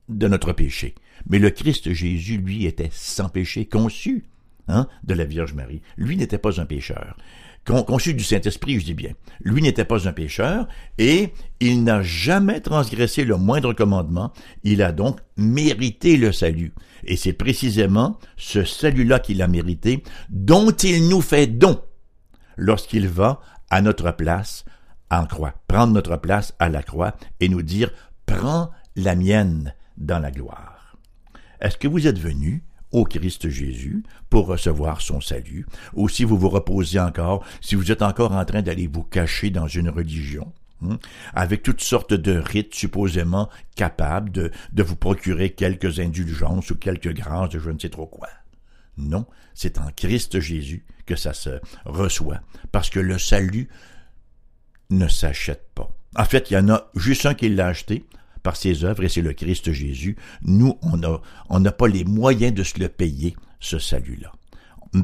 de 0.08 0.28
notre 0.28 0.52
péché. 0.52 0.94
Mais 1.28 1.40
le 1.40 1.50
Christ 1.50 1.92
Jésus, 1.92 2.36
lui, 2.36 2.66
était 2.66 2.90
sans 2.92 3.28
péché, 3.28 3.64
conçu 3.64 4.26
hein, 4.68 4.86
de 5.02 5.14
la 5.14 5.24
Vierge 5.24 5.54
Marie. 5.54 5.82
Lui 5.96 6.16
n'était 6.16 6.38
pas 6.38 6.60
un 6.60 6.66
pécheur. 6.66 7.16
conçu 7.64 8.14
du 8.14 8.22
Saint-Esprit, 8.22 8.78
je 8.78 8.84
dis 8.84 8.94
bien. 8.94 9.10
Lui 9.40 9.60
n'était 9.60 9.84
pas 9.84 10.06
un 10.06 10.12
pécheur 10.12 10.68
et 10.98 11.32
il 11.58 11.82
n'a 11.82 12.02
jamais 12.02 12.60
transgressé 12.60 13.24
le 13.24 13.36
moindre 13.36 13.72
commandement. 13.72 14.32
Il 14.62 14.82
a 14.82 14.92
donc 14.92 15.18
mérité 15.36 16.16
le 16.16 16.30
salut. 16.30 16.74
Et 17.02 17.16
c'est 17.16 17.32
précisément 17.32 18.20
ce 18.36 18.62
salut-là 18.62 19.18
qu'il 19.18 19.42
a 19.42 19.48
mérité, 19.48 20.04
dont 20.30 20.70
il 20.70 21.08
nous 21.08 21.22
fait 21.22 21.48
don 21.48 21.82
lorsqu'il 22.56 23.08
va 23.08 23.40
à 23.68 23.82
notre 23.82 24.12
place 24.12 24.64
en 25.12 25.26
croix, 25.26 25.54
prendre 25.68 25.92
notre 25.92 26.16
place 26.16 26.54
à 26.58 26.68
la 26.68 26.82
croix 26.82 27.14
et 27.38 27.48
nous 27.48 27.62
dire, 27.62 27.90
prends 28.26 28.70
la 28.96 29.14
mienne, 29.14 29.74
dans 29.98 30.18
la 30.18 30.30
gloire. 30.30 30.96
Est-ce 31.60 31.76
que 31.76 31.86
vous 31.86 32.06
êtes 32.06 32.18
venu 32.18 32.64
au 32.90 33.04
Christ 33.04 33.48
Jésus 33.48 34.02
pour 34.30 34.46
recevoir 34.46 35.00
son 35.00 35.20
salut, 35.20 35.66
ou 35.94 36.08
si 36.08 36.24
vous 36.24 36.38
vous 36.38 36.48
reposez 36.48 36.98
encore, 36.98 37.44
si 37.60 37.74
vous 37.74 37.92
êtes 37.92 38.02
encore 38.02 38.32
en 38.32 38.44
train 38.44 38.62
d'aller 38.62 38.86
vous 38.86 39.02
cacher 39.02 39.50
dans 39.50 39.66
une 39.66 39.88
religion, 39.88 40.52
hein, 40.82 40.98
avec 41.34 41.62
toutes 41.62 41.82
sortes 41.82 42.14
de 42.14 42.36
rites 42.36 42.74
supposément 42.74 43.48
capables 43.76 44.30
de, 44.30 44.50
de 44.72 44.82
vous 44.82 44.96
procurer 44.96 45.50
quelques 45.50 46.00
indulgences 46.00 46.70
ou 46.70 46.76
quelques 46.76 47.14
grâces 47.14 47.50
de 47.50 47.58
je 47.58 47.70
ne 47.70 47.78
sais 47.78 47.90
trop 47.90 48.06
quoi? 48.06 48.28
Non, 48.98 49.26
c'est 49.54 49.78
en 49.78 49.90
Christ 49.94 50.40
Jésus 50.40 50.84
que 51.06 51.16
ça 51.16 51.32
se 51.32 51.60
reçoit, 51.86 52.40
parce 52.72 52.90
que 52.90 53.00
le 53.00 53.18
salut 53.18 53.68
ne 54.92 55.08
s'achète 55.08 55.68
pas. 55.74 55.90
En 56.16 56.24
fait, 56.24 56.50
il 56.50 56.54
y 56.54 56.56
en 56.58 56.68
a 56.68 56.90
juste 56.94 57.26
un 57.26 57.34
qui 57.34 57.48
l'a 57.48 57.68
acheté, 57.68 58.04
par 58.42 58.56
ses 58.56 58.84
œuvres, 58.84 59.04
et 59.04 59.08
c'est 59.08 59.22
le 59.22 59.32
Christ 59.32 59.72
Jésus. 59.72 60.16
Nous, 60.42 60.78
on 60.82 61.60
n'a 61.60 61.72
pas 61.72 61.88
les 61.88 62.04
moyens 62.04 62.54
de 62.54 62.62
se 62.62 62.78
le 62.78 62.88
payer, 62.88 63.36
ce 63.60 63.78
salut-là. 63.78 64.32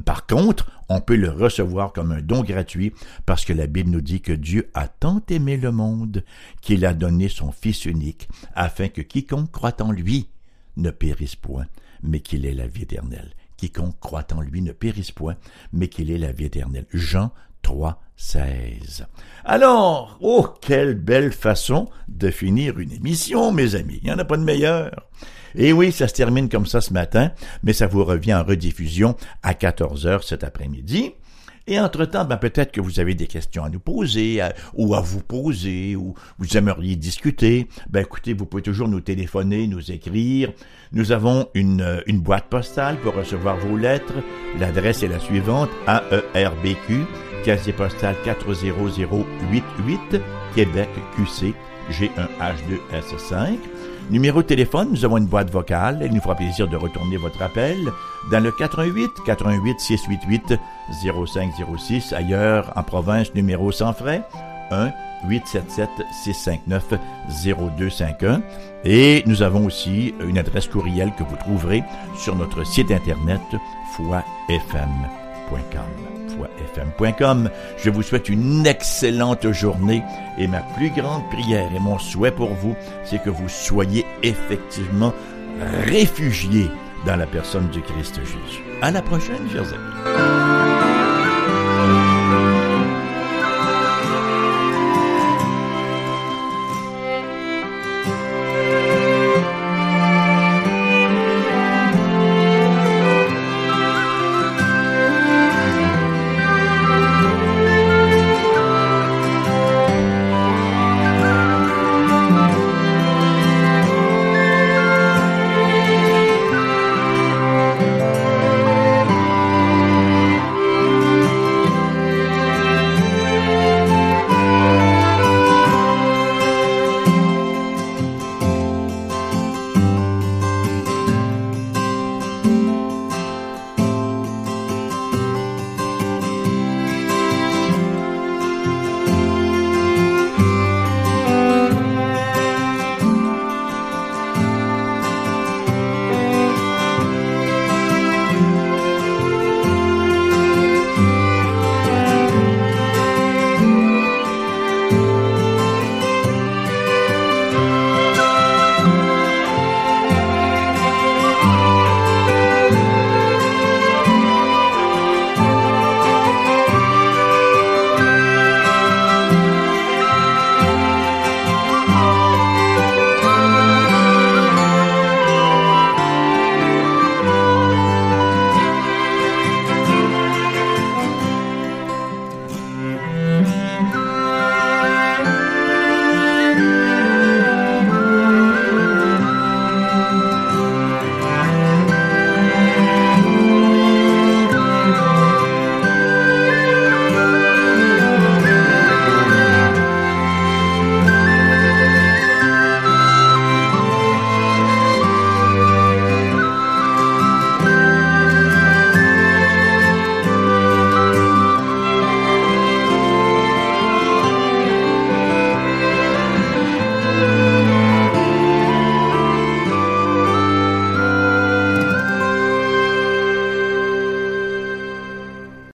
Par 0.04 0.26
contre, 0.26 0.70
on 0.90 1.00
peut 1.00 1.16
le 1.16 1.30
recevoir 1.30 1.92
comme 1.94 2.12
un 2.12 2.20
don 2.20 2.42
gratuit 2.42 2.92
parce 3.24 3.46
que 3.46 3.54
la 3.54 3.66
Bible 3.66 3.90
nous 3.90 4.02
dit 4.02 4.20
que 4.20 4.32
Dieu 4.32 4.70
a 4.74 4.86
tant 4.86 5.22
aimé 5.30 5.56
le 5.56 5.72
monde 5.72 6.24
qu'il 6.60 6.84
a 6.84 6.92
donné 6.92 7.28
son 7.28 7.52
Fils 7.52 7.86
unique 7.86 8.28
afin 8.54 8.88
que 8.88 9.00
quiconque 9.00 9.50
croit 9.50 9.80
en 9.80 9.90
lui 9.90 10.28
ne 10.76 10.90
périsse 10.90 11.36
point, 11.36 11.66
mais 12.02 12.20
qu'il 12.20 12.44
ait 12.44 12.54
la 12.54 12.66
vie 12.66 12.82
éternelle. 12.82 13.32
Quiconque 13.56 13.98
croit 13.98 14.26
en 14.34 14.42
lui 14.42 14.60
ne 14.60 14.72
périsse 14.72 15.10
point, 15.10 15.36
mais 15.72 15.88
qu'il 15.88 16.10
ait 16.10 16.18
la 16.18 16.32
vie 16.32 16.44
éternelle. 16.44 16.86
Jean 16.92 17.32
3, 17.68 18.00
16. 18.16 19.06
Alors, 19.44 20.16
oh, 20.22 20.46
quelle 20.62 20.94
belle 20.94 21.32
façon 21.32 21.90
de 22.08 22.30
finir 22.30 22.78
une 22.78 22.92
émission, 22.92 23.52
mes 23.52 23.74
amis. 23.74 24.00
Il 24.02 24.06
n'y 24.06 24.10
en 24.10 24.18
a 24.18 24.24
pas 24.24 24.38
de 24.38 24.42
meilleure. 24.42 25.06
Et 25.54 25.74
oui, 25.74 25.92
ça 25.92 26.08
se 26.08 26.14
termine 26.14 26.48
comme 26.48 26.64
ça 26.64 26.80
ce 26.80 26.94
matin, 26.94 27.30
mais 27.62 27.74
ça 27.74 27.86
vous 27.86 28.06
revient 28.06 28.32
en 28.32 28.42
rediffusion 28.42 29.16
à 29.42 29.52
14 29.52 30.06
heures 30.06 30.24
cet 30.24 30.44
après-midi. 30.44 31.12
Et 31.66 31.78
entre-temps, 31.78 32.24
ben, 32.24 32.38
peut-être 32.38 32.72
que 32.72 32.80
vous 32.80 33.00
avez 33.00 33.14
des 33.14 33.26
questions 33.26 33.64
à 33.64 33.68
nous 33.68 33.80
poser, 33.80 34.40
ou 34.72 34.94
à 34.94 35.02
vous 35.02 35.20
poser, 35.20 35.94
ou 35.94 36.14
vous 36.38 36.56
aimeriez 36.56 36.96
discuter. 36.96 37.68
Ben, 37.90 38.00
écoutez, 38.00 38.32
vous 38.32 38.46
pouvez 38.46 38.62
toujours 38.62 38.88
nous 38.88 39.02
téléphoner, 39.02 39.66
nous 39.66 39.92
écrire. 39.92 40.54
Nous 40.92 41.12
avons 41.12 41.48
une, 41.52 42.02
une 42.06 42.20
boîte 42.20 42.46
postale 42.48 42.96
pour 43.00 43.14
recevoir 43.14 43.58
vos 43.58 43.76
lettres. 43.76 44.14
L'adresse 44.58 45.02
est 45.02 45.08
la 45.08 45.18
suivante, 45.18 45.68
AERBQ, 46.34 47.04
casier 47.44 47.72
postal 47.72 48.14
40088, 48.24 50.20
Québec 50.54 50.88
QC, 51.16 51.54
G1H2S5. 51.90 53.58
Numéro 54.10 54.42
de 54.42 54.46
téléphone, 54.46 54.88
nous 54.90 55.04
avons 55.04 55.18
une 55.18 55.26
boîte 55.26 55.50
vocale. 55.50 56.00
Il 56.02 56.14
nous 56.14 56.20
fera 56.20 56.34
plaisir 56.34 56.66
de 56.66 56.76
retourner 56.76 57.18
votre 57.18 57.42
appel 57.42 57.76
dans 58.30 58.40
le 58.42 58.50
88 58.50 59.10
88 59.26 59.80
688 59.80 60.54
0506. 61.02 62.12
Ailleurs, 62.14 62.72
en 62.76 62.82
province, 62.82 63.34
numéro 63.34 63.70
sans 63.70 63.92
frais, 63.92 64.22
1 64.70 64.90
877 65.28 65.88
659 66.24 66.94
0251. 67.44 68.42
Et 68.84 69.22
nous 69.26 69.42
avons 69.42 69.66
aussi 69.66 70.14
une 70.26 70.38
adresse 70.38 70.68
courriel 70.68 71.12
que 71.18 71.24
vous 71.24 71.36
trouverez 71.36 71.82
sur 72.16 72.34
notre 72.34 72.64
site 72.64 72.90
internet 72.90 73.40
foifm.com 73.96 75.17
Je 77.78 77.90
vous 77.90 78.02
souhaite 78.02 78.28
une 78.28 78.66
excellente 78.66 79.50
journée 79.52 80.02
et 80.38 80.46
ma 80.46 80.60
plus 80.76 80.90
grande 80.90 81.28
prière 81.30 81.68
et 81.74 81.78
mon 81.78 81.98
souhait 81.98 82.30
pour 82.32 82.50
vous, 82.54 82.76
c'est 83.04 83.22
que 83.22 83.30
vous 83.30 83.48
soyez 83.48 84.04
effectivement 84.22 85.12
réfugiés 85.86 86.70
dans 87.06 87.16
la 87.16 87.26
personne 87.26 87.68
du 87.68 87.80
Christ 87.80 88.20
Jésus. 88.20 88.62
À 88.82 88.90
la 88.90 89.02
prochaine, 89.02 89.48
chers 89.50 89.72
amis. 89.72 90.37